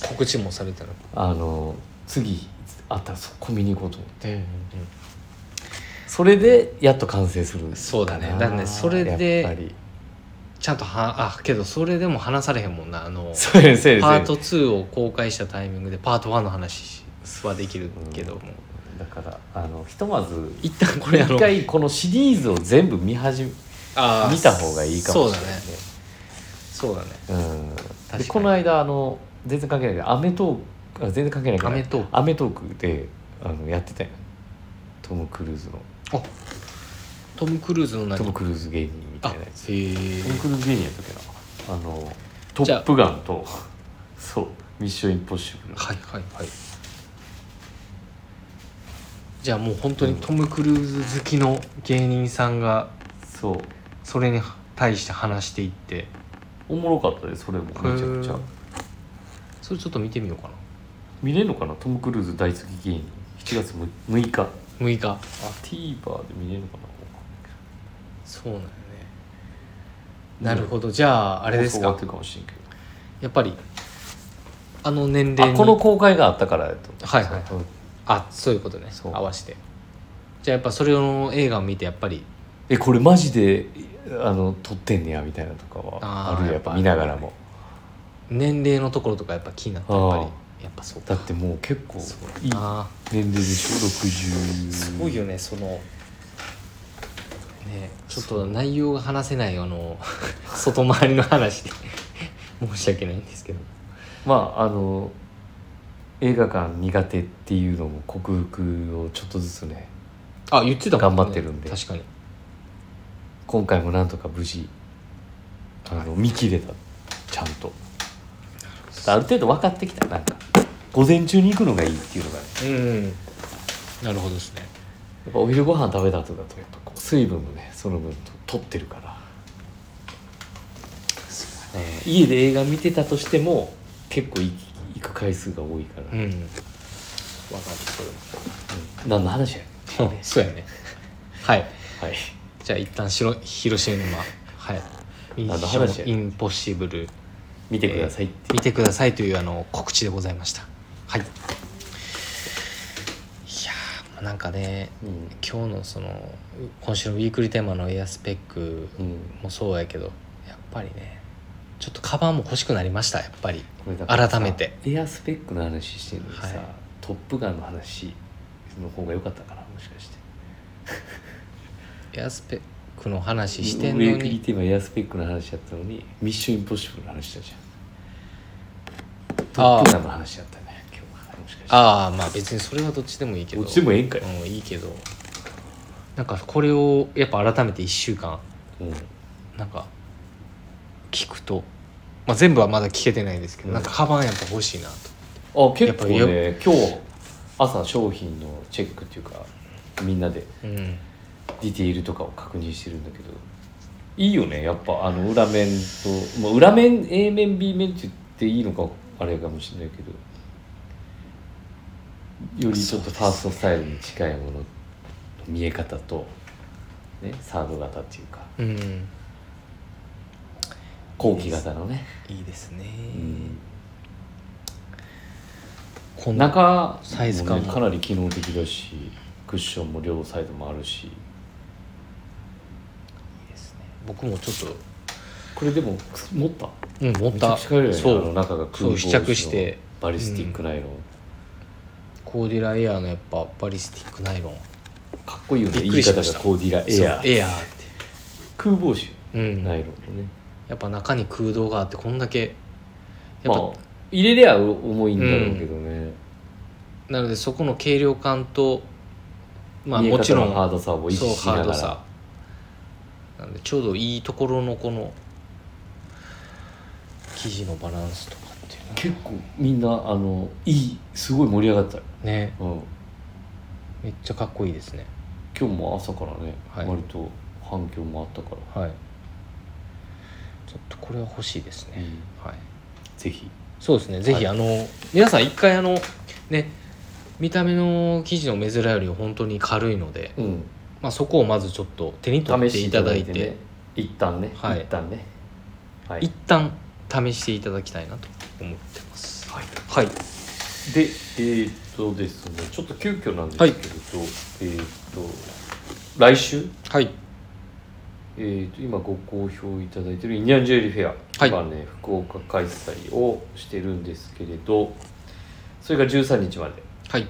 [0.02, 1.74] 告知もされたのあの
[2.06, 2.46] 次
[2.88, 4.28] あったらそこ見に行こうと思って。
[4.28, 4.44] うんうん
[6.06, 7.74] それでやっと完成する。
[7.74, 8.34] そうだね。
[8.38, 9.74] だねそれで
[10.60, 13.04] ちゃんとはあけどそれでも話されへんもんな。
[13.04, 17.04] あのパート2を公開したタイミングでパート1の話
[17.42, 18.40] はできるけども、
[18.98, 23.50] だからあのひとまず一旦これ一回このシリーズを全部見始め
[23.96, 25.60] あー見た方がいいかもしれないね。
[26.72, 27.08] そうだね。
[27.30, 27.70] うん。
[27.76, 28.22] 確かに。
[28.24, 30.58] でこの間あの全然関係ないけど『アメトー
[30.98, 32.08] ク』あ全然関係ないけどアメトーク。
[32.16, 33.08] アメトークで
[33.42, 34.10] あのやってたよ。
[35.02, 35.78] トム・クルーズの。
[36.12, 36.22] あ
[37.36, 38.18] トム・クルーズの何？
[38.18, 39.66] トム・クルーズ芸人みたあいなやつ。
[39.66, 41.12] トム・クルーズ芸人やったっけ
[41.72, 41.74] な。
[41.74, 42.12] あの
[42.54, 43.44] 『トップガン』と
[44.18, 44.46] そう
[44.80, 46.48] 「ミッション・インポッシブル」はいはいはい。
[49.42, 52.88] じゃあもう本当にトム・クルーズ好きの芸人さんが
[53.24, 53.58] そう
[54.06, 54.40] それに
[54.76, 56.06] 対して話していって。
[56.68, 57.64] おもろかったですそれも。
[57.64, 58.38] めちゃくちゃ。
[59.60, 60.54] それちょっと見てみようかな。
[61.24, 61.74] 見れるのかな？
[61.74, 63.04] トム・クルーズ大好き芸人。
[63.40, 63.74] 7月
[64.08, 64.42] 6日。
[64.42, 64.48] あ
[64.78, 64.98] 6日
[65.64, 66.80] TVer で見れるのかな？
[68.24, 68.70] そうなんよね。
[70.40, 70.88] なるほど。
[70.88, 71.98] じゃああれですか？
[73.20, 73.54] やっぱり
[74.84, 77.42] あの年齢この公開があったからやとはいはい
[78.06, 78.86] あそういうことね。
[79.04, 79.56] 合わせて。
[80.44, 82.22] じゃあやっぱそれの映画を見てやっぱり
[82.68, 83.66] えこれマジで
[84.22, 86.74] あの撮ってんねやみたいなとかはあるよやっぱ。
[86.74, 87.32] 見ながらも。
[88.28, 90.22] 年齢のところとかやっぱ気になってやっぱり。
[90.24, 90.28] あ
[90.62, 91.14] やっぱそうか。
[91.14, 91.98] だってもう結構
[92.42, 95.80] いいあ年齢でしょ？60すごいよねそのね
[98.08, 99.98] ちょっと内容が話せないあの
[100.46, 101.70] 外回りの話で。
[102.58, 103.58] 申し訳ないんですけど。
[104.24, 105.10] まああの
[106.20, 109.86] 映画館苦手っていうのも克服をちょっとずつね
[110.50, 111.16] あ言ってたもんね。
[111.16, 111.68] 頑張ってるんで。
[111.68, 112.02] 確かに
[113.46, 114.68] 今回もなんとか無事
[115.90, 116.72] あの見切れた
[117.30, 117.72] ちゃんと。
[119.06, 120.06] ある程度分かってきた。
[120.06, 120.36] なんか
[120.92, 122.44] 午前中に行くのがいいっていうのがね。
[122.62, 124.62] うんなるほどですね。
[125.26, 129.16] やっぱお昼ご飯食べた後だとやっぱこう水分もねその分と取ってるから、
[131.74, 133.72] えー家で映画見てたとしても
[134.08, 134.52] 結構行
[135.00, 136.24] く回数が多いから、うん。
[136.24, 136.40] わかる。
[137.76, 138.08] それ
[139.04, 139.10] うん。
[139.10, 139.62] 何の話や
[140.04, 140.64] も そうやね。
[141.42, 141.60] はい。
[142.00, 142.35] はい
[142.66, 144.18] じゃあ一旦しろ広島沼
[144.58, 144.82] はい。
[145.36, 146.06] ミッ何のショ話や。
[146.06, 147.08] ンインポッシブル。
[147.70, 150.62] 見てくださいって、見てくださいというあの告知でございました。
[151.06, 151.20] はい。
[151.20, 155.30] いやーなんかねうん。
[155.48, 156.08] 今日のその
[156.80, 159.20] 今週のウィークリーテーマのエアスペックうん。
[159.44, 160.06] もそうやけど
[160.48, 161.20] やっぱりね
[161.78, 163.64] ちょっとカバンも欲しくなりましたやっぱり。
[164.08, 164.76] 改めて。
[164.84, 166.56] エアスペックの話してるのにさ、はい。
[167.00, 168.12] トップガンの話
[168.82, 170.16] の方が良かったかなもしかして
[172.16, 172.60] エアスペッ
[173.02, 174.12] クの話してんウのに。
[174.12, 177.54] ェイクリーテーマエアスペックの話やったのにミッションインポッシブルの話したじゃ
[179.42, 179.46] ん。
[179.52, 181.38] トップガンの話やったね今日は。
[181.38, 181.76] もしかして。
[181.76, 183.62] ああまあ別にそれはどっちでもいいけど。
[183.62, 184.20] どっちでもええんかい。
[184.22, 184.96] うんいいけど。
[186.16, 188.40] なんかこれをやっぱ改めて1週間
[188.80, 188.94] うん。
[189.58, 189.86] なんか
[191.10, 191.62] 聞くと、
[192.26, 193.74] まあ、全部はまだ聞けてないですけど、うん。
[193.74, 194.88] なんかカバンやっぱ欲しいな
[195.54, 195.70] と。
[195.70, 196.96] あ結構やっね今日
[197.58, 199.32] 朝商品のチェックっていうか
[200.02, 200.46] みんなで。
[200.64, 200.98] うん
[201.60, 203.24] ディティールとかを確認してるんだけど。
[204.18, 208.88] いいよねやっぱあの裏面と、まあ、裏面 A 面 B 面って言っていいのか
[209.18, 210.10] あれかもしれないけど。
[212.58, 214.64] よりちょっとファーストスタイルに近いものの
[215.46, 216.26] 見え方と、
[217.22, 218.40] ね、サード型っていうか。
[218.58, 219.08] うん。
[221.18, 222.84] 後期型のね、いいですね、
[223.14, 223.58] うん。
[226.16, 229.10] こんな中サイズ感ねかなり機能的だし
[229.46, 231.10] クッションも両サイドもあるし
[234.06, 234.76] 僕もちょっと。
[235.54, 235.96] これでも
[236.34, 236.68] 持った？
[237.00, 239.78] うん持っめちゃたくちゃ軽いよねそうあの中がそう試着して。
[239.98, 240.84] バリスティックナイロン、
[242.22, 244.54] コーディラエアーのやっぱバリスティックナイロン。
[245.24, 245.80] かっこいいよね。
[245.80, 246.40] びっ言い方がくりしました。
[246.40, 247.66] コーディラエアそうエアーって。
[248.58, 249.64] 空帽子うん。
[249.64, 250.28] ナイロンのね、
[250.68, 252.54] やっぱ中に空洞があってこんだけ
[253.42, 253.72] やっぱ、まあ
[254.12, 256.12] 入れりゃ重いんだろうけどね、
[257.08, 258.82] なのでそこの軽量感と
[259.86, 261.64] まあもちろんハードさを維持そうしながら。
[261.64, 262.04] ハードさ
[263.38, 265.12] なんでちょうどいいところのこの
[267.34, 271.98] 生地のバランスとかっていうの結構みんなあのいいすごい盛り上がった。
[271.98, 272.54] よ、ね。
[272.58, 272.82] うん、
[274.02, 275.06] めっちゃかっこいいですね。
[275.58, 276.86] 今日も朝からね、はい。
[276.86, 277.28] 割と
[277.62, 278.90] 反響もあったから、はい。
[280.66, 282.04] ちょっとこれは欲しいですね、
[282.42, 282.54] はい。
[283.16, 283.50] ぜひ。
[283.80, 284.20] そうですね。
[284.20, 284.54] ぜひ、はい。
[284.54, 284.64] あの
[285.12, 285.98] 皆さん一回あの
[286.50, 286.70] ね
[287.38, 290.64] 見た目の生地の目面より本当に軽いので、うん
[291.02, 293.32] まあ、そこをまずちょっと手に取っていただいて。
[293.32, 293.56] ね。
[293.94, 294.80] 一旦ね、はい。
[294.80, 295.24] 一旦ね。
[296.08, 296.22] はい。
[296.22, 296.72] 一旦
[297.08, 298.28] 試していただきたいなと
[298.60, 299.48] 思ってます。
[299.50, 299.64] はい。
[299.88, 300.06] はい。
[300.06, 302.62] でえーっとですね。
[302.70, 303.78] ちょっと急遽なんですけれど、
[304.60, 305.20] えーっと
[306.18, 307.10] 来週、はい。
[308.38, 311.48] えーっと今ご好評いただいてるインディアンジュエリーフェア、はい。
[311.48, 314.92] 今ね福岡開催をしてるんですけれど。
[315.82, 316.82] それが13日まで。
[317.08, 317.28] はい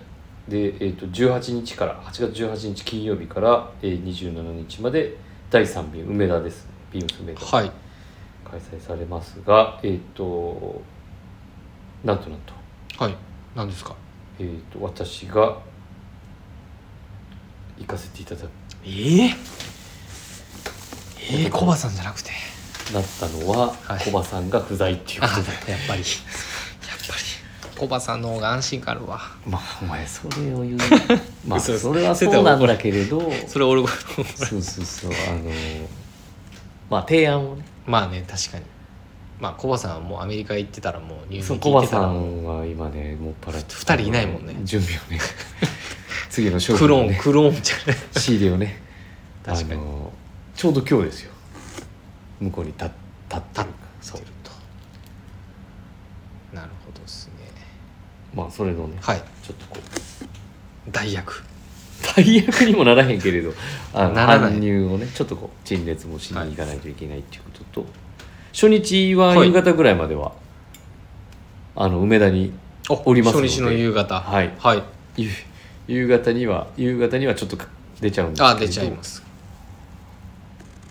[0.48, 5.16] で、えー、と18日から8月18日金曜日から、えー、27日まで
[5.50, 6.64] 第3便梅田です。
[6.66, 7.72] ねビームス梅田、はい。
[8.48, 10.80] 開催されますがえっ、と
[12.04, 12.52] なんとなんと,、
[13.04, 13.14] はい。
[13.56, 13.96] 何ですか？
[14.38, 15.58] えー、と私が
[17.78, 18.50] 行かせていただく。
[18.84, 19.34] えー、
[21.32, 22.30] えー、コバさんじゃなくて。
[22.94, 24.04] なったのは、はい。
[24.04, 25.72] コバさんが不在っていうあことで。
[25.72, 26.04] やっぱり
[27.76, 29.20] コバさんの方が安心感あるわ。
[29.46, 30.78] まあお前それを言う。
[31.46, 33.30] まあ嘘それはそうなんだけれど。
[33.46, 35.10] それ俺がそうそうそう。
[35.28, 35.50] あの
[36.90, 37.64] まあ提案をね。
[37.86, 38.64] まあね確かに。
[39.38, 44.56] まあコバさんはもうアメリカ行ってたらもう入そうコバさんは今ねもっぱら二人いないもんね。
[44.64, 45.20] 準備をね。
[46.30, 47.96] 次の商クローンクローンじゃない。
[48.16, 48.82] 仕入れをね。
[49.44, 49.80] 確かに。
[49.80, 50.12] あの
[50.54, 51.32] ちょうど今日ですよ。
[52.40, 52.84] 向こうに立
[53.28, 53.66] 立ってる。
[54.06, 54.52] そうと
[56.52, 57.32] なるほどですね
[58.36, 59.22] まあそれのね、はい。
[59.42, 60.92] ちょっとこう。
[60.92, 61.42] 代役。
[62.14, 63.52] 大役にもならへんけれど
[63.94, 64.52] あのならない。
[64.52, 67.86] 搬入をねちょっとこう陳列もしに行かないといけないっていうことと、
[68.52, 70.32] 初日は夕方ぐらいまでは、
[71.74, 72.52] あの梅田に
[73.06, 73.48] おりますので。
[73.48, 74.20] 初日の夕方。
[74.20, 74.52] はい。
[74.58, 74.82] はい。
[75.16, 75.30] 夕
[75.88, 77.56] 夕方には夕方にはちょっと
[78.00, 78.56] 出ちゃうんですけれど。
[78.56, 79.22] あ出ちゃいます。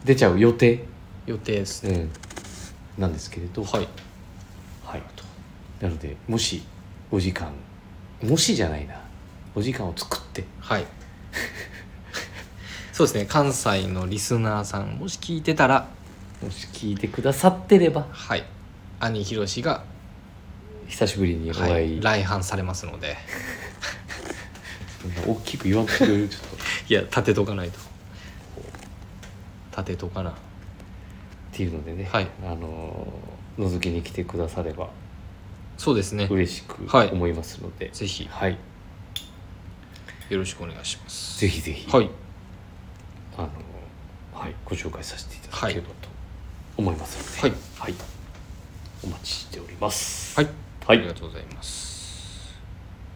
[0.04, 0.84] 出ちゃう予定、
[1.28, 2.08] 予定ですね。
[2.98, 3.64] うん、なんですけれど。
[3.64, 3.88] はい。
[4.84, 5.04] はい、
[5.82, 6.64] なのでもし
[7.16, 7.48] お時間。
[8.22, 9.00] もしじゃないな。
[9.56, 10.44] お時間を作って。
[10.60, 10.86] はい。
[12.92, 13.26] そうですね。
[13.26, 15.88] 関西のリスナーさんもし聞いてたら。
[16.44, 18.06] もし聞いてくださってれば。
[18.12, 18.44] はい。
[19.00, 19.86] 兄ひろしが、
[20.90, 23.16] 久しぶりにおは会い、い、来阪されますので。
[25.26, 26.48] 大きく言わんとくれるちょっと。
[26.48, 26.60] っ
[26.90, 27.80] いや立てとかないと。
[29.72, 30.34] 立てとかな。
[31.54, 32.28] ていうのでね、はい。
[32.44, 34.90] あのー覗きに来てくだされば
[35.78, 36.28] そうですね。
[36.32, 37.10] 嬉しくはい。
[37.12, 38.28] 思いますので、ぜひ。
[38.32, 38.58] はい、
[40.30, 41.40] よろしくお願いします。
[41.40, 42.10] ぜひぜひ、はい。
[43.38, 45.94] あのーはい、ご紹介させていただければと
[46.78, 47.94] 思いますので、はい。
[49.04, 50.36] お待ちしております。
[50.40, 50.50] はい。
[50.88, 50.98] はい。
[51.00, 52.54] ありがとうございます。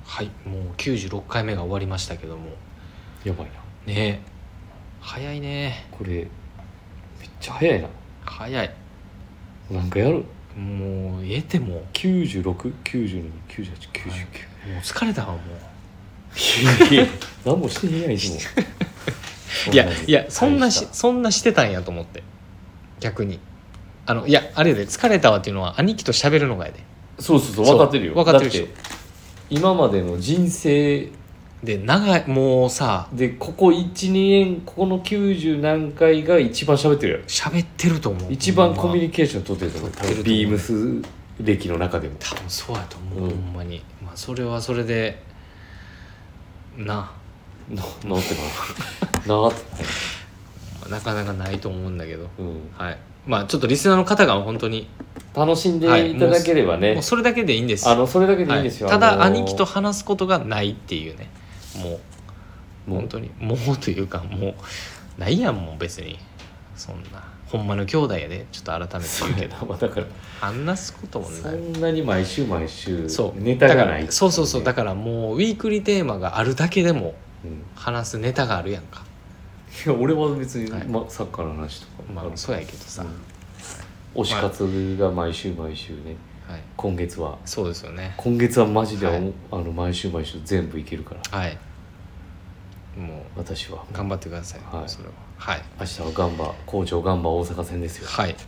[0.05, 0.27] はい。
[0.45, 2.49] もう96回目が終わりましたけども。
[3.23, 3.53] やばいな。
[3.53, 3.59] ね。
[3.87, 4.19] え
[5.01, 5.87] 早いね。
[5.91, 6.27] これめっ
[7.39, 7.87] ちゃ早いな。
[8.25, 8.73] 早い。
[9.71, 10.25] なんかやる？
[10.59, 13.31] もうええても96929899、も
[14.75, 15.39] う疲れたわも
[16.35, 17.07] いやいや
[17.45, 18.35] 何もしてへんやんいつも。
[19.71, 22.23] う いやいやそんなしそんなしてたんやと思って。
[22.99, 23.39] 逆に。
[24.05, 26.83] あのいやあれやで疲れたわっていうのは兄貴と喋るのがやで。
[27.19, 28.13] そうそうそう分かってるよ。
[28.13, 28.67] 分かってるでし
[29.49, 31.09] 今までの人生
[31.63, 34.11] で長いもうさでここ12
[34.45, 37.25] 年ここの90何回が一番喋ってるやろ。
[37.25, 38.31] 喋ってると思う。
[38.31, 40.23] 一番コミュニニケーション取ってると思う。
[40.23, 41.01] ビームス
[41.41, 42.15] 歴の中でも。
[42.19, 43.83] 多分そうやと思う、うんほんまに。
[44.01, 45.21] まあそれはそれで
[46.77, 47.11] な。
[47.69, 48.07] ななって
[49.27, 50.89] ななって。
[50.89, 52.29] なかなかないと思うんだけど。
[52.39, 52.71] うん。
[52.77, 52.97] はい。
[53.27, 54.89] まあちょっとリスナーの方が本当に
[55.35, 58.99] 楽しんでいただければね、もうそれだけでいいんですあのそれだけでいいんですよ、はい。
[58.99, 61.29] ただあのー兄貴と話すことがないっていうね
[61.79, 61.99] も
[62.87, 62.99] うもう。
[63.01, 63.31] 本当に。
[63.39, 64.53] もうというかもう
[65.19, 66.17] ないやんもう別に。
[66.75, 67.23] そんな。
[67.47, 68.45] ほんまの兄弟やで。
[68.51, 69.55] ちょっと改めて言うけど。
[69.73, 70.05] あだから
[70.39, 71.55] 話すこともそない。
[71.57, 73.41] んなに毎週毎週そう。
[73.41, 74.63] ネタがないそうそうそう。
[74.63, 77.15] だかからもうウィークリーテーマがあるだけでも
[77.75, 79.03] 話すネタがあるやんか。
[79.85, 80.85] いや俺は別に、はい。
[80.85, 83.05] ま、サッカーの話とかまあそうやけどさ、
[84.15, 86.15] 推し活が毎週毎週ね。
[86.47, 86.61] はい。
[86.75, 87.37] 今月は。
[87.45, 88.13] そうですよね。
[88.17, 89.33] 今月はマジで、はい。
[89.51, 91.39] あの毎週毎週全部いけるから。
[91.39, 91.57] はい
[92.99, 93.83] も私は。
[93.89, 94.89] う頑張ってください、はい。
[94.89, 95.11] それは。
[95.37, 95.61] はい。
[95.79, 98.07] 明日はガンバ工場ガンバ大阪戦ですよ。
[98.07, 98.31] はい。
[98.31, 98.39] もう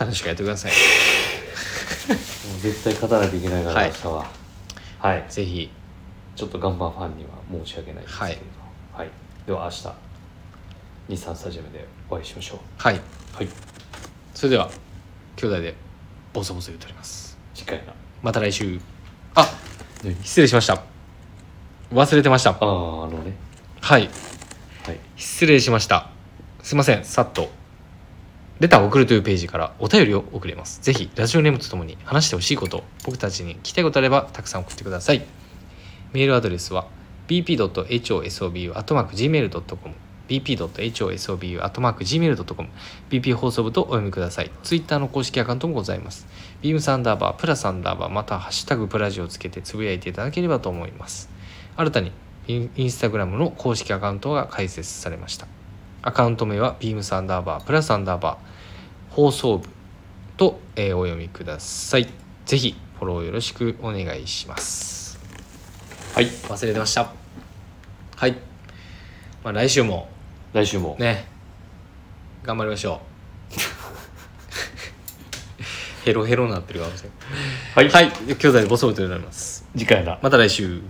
[0.00, 0.72] 楽しくやってください。
[2.50, 3.88] もう絶対勝たないといけないから、はい。
[3.88, 4.26] 明日は。
[4.98, 5.24] はい。
[5.28, 5.70] ぜひ。
[6.36, 8.40] ちょっとガンバファンには申し訳ないですけれど。
[8.92, 9.10] はい、
[9.46, 9.88] では明日
[11.08, 12.58] 日産スタジアムでお会いしましょう。
[12.76, 13.00] はい。
[13.32, 13.48] はい。
[14.34, 14.70] それでは
[15.36, 15.74] 兄弟で
[16.32, 17.38] ボソボソ言っております。
[17.54, 18.78] 次回なまた来週。
[19.34, 19.46] あ
[20.02, 20.95] 何失礼しました
[21.92, 22.50] 忘れてました。
[22.50, 22.70] あああ
[23.08, 23.32] のね。
[23.80, 24.10] はい。
[24.84, 25.00] はい。
[25.16, 26.10] 失礼しました。
[26.62, 27.04] すいません。
[27.04, 27.48] さっと。
[28.58, 30.80] レターを送るというページからお便りを送れます。
[30.82, 35.24] ぜひラジオネームとともに話してほしいこと僕たちに聞きたいことあればたくさん送ってください。
[36.12, 36.86] メールアドレスは
[37.28, 39.94] bp.hosobu.gmail.com
[40.28, 42.68] bp.hosobu.gmail.com
[43.10, 44.50] bp 放送部とお読みください。
[44.62, 46.26] ツイッターの公式アカウントもございます。
[46.62, 51.35] ビームサンダーバープラスアンダーバーまたはハッシュタグプラジをつけてつぶやいていただければと思います
[51.76, 52.12] 新たに
[52.48, 55.46] インスタグラムの公式アカウントが開設されました。
[56.02, 59.68] アカウント名はビームサンダーバープラスアンダーバー放送部
[60.36, 62.08] と、えーお読みください。
[62.44, 65.18] ぜひフォローよろしくお願いします。
[66.14, 66.26] はい。
[66.26, 67.12] 忘れてました。
[68.16, 68.32] はい、
[69.44, 70.08] まあ、来週も。
[70.52, 71.26] 来週も、ね。
[72.42, 73.16] 頑張りましょう。
[76.06, 77.10] ヘロヘロになってるかもしれ
[77.74, 77.90] ない。
[77.90, 78.34] はい、はい。
[78.34, 79.66] 兄弟でボソボソとなります。
[79.76, 80.80] 次回だまた来週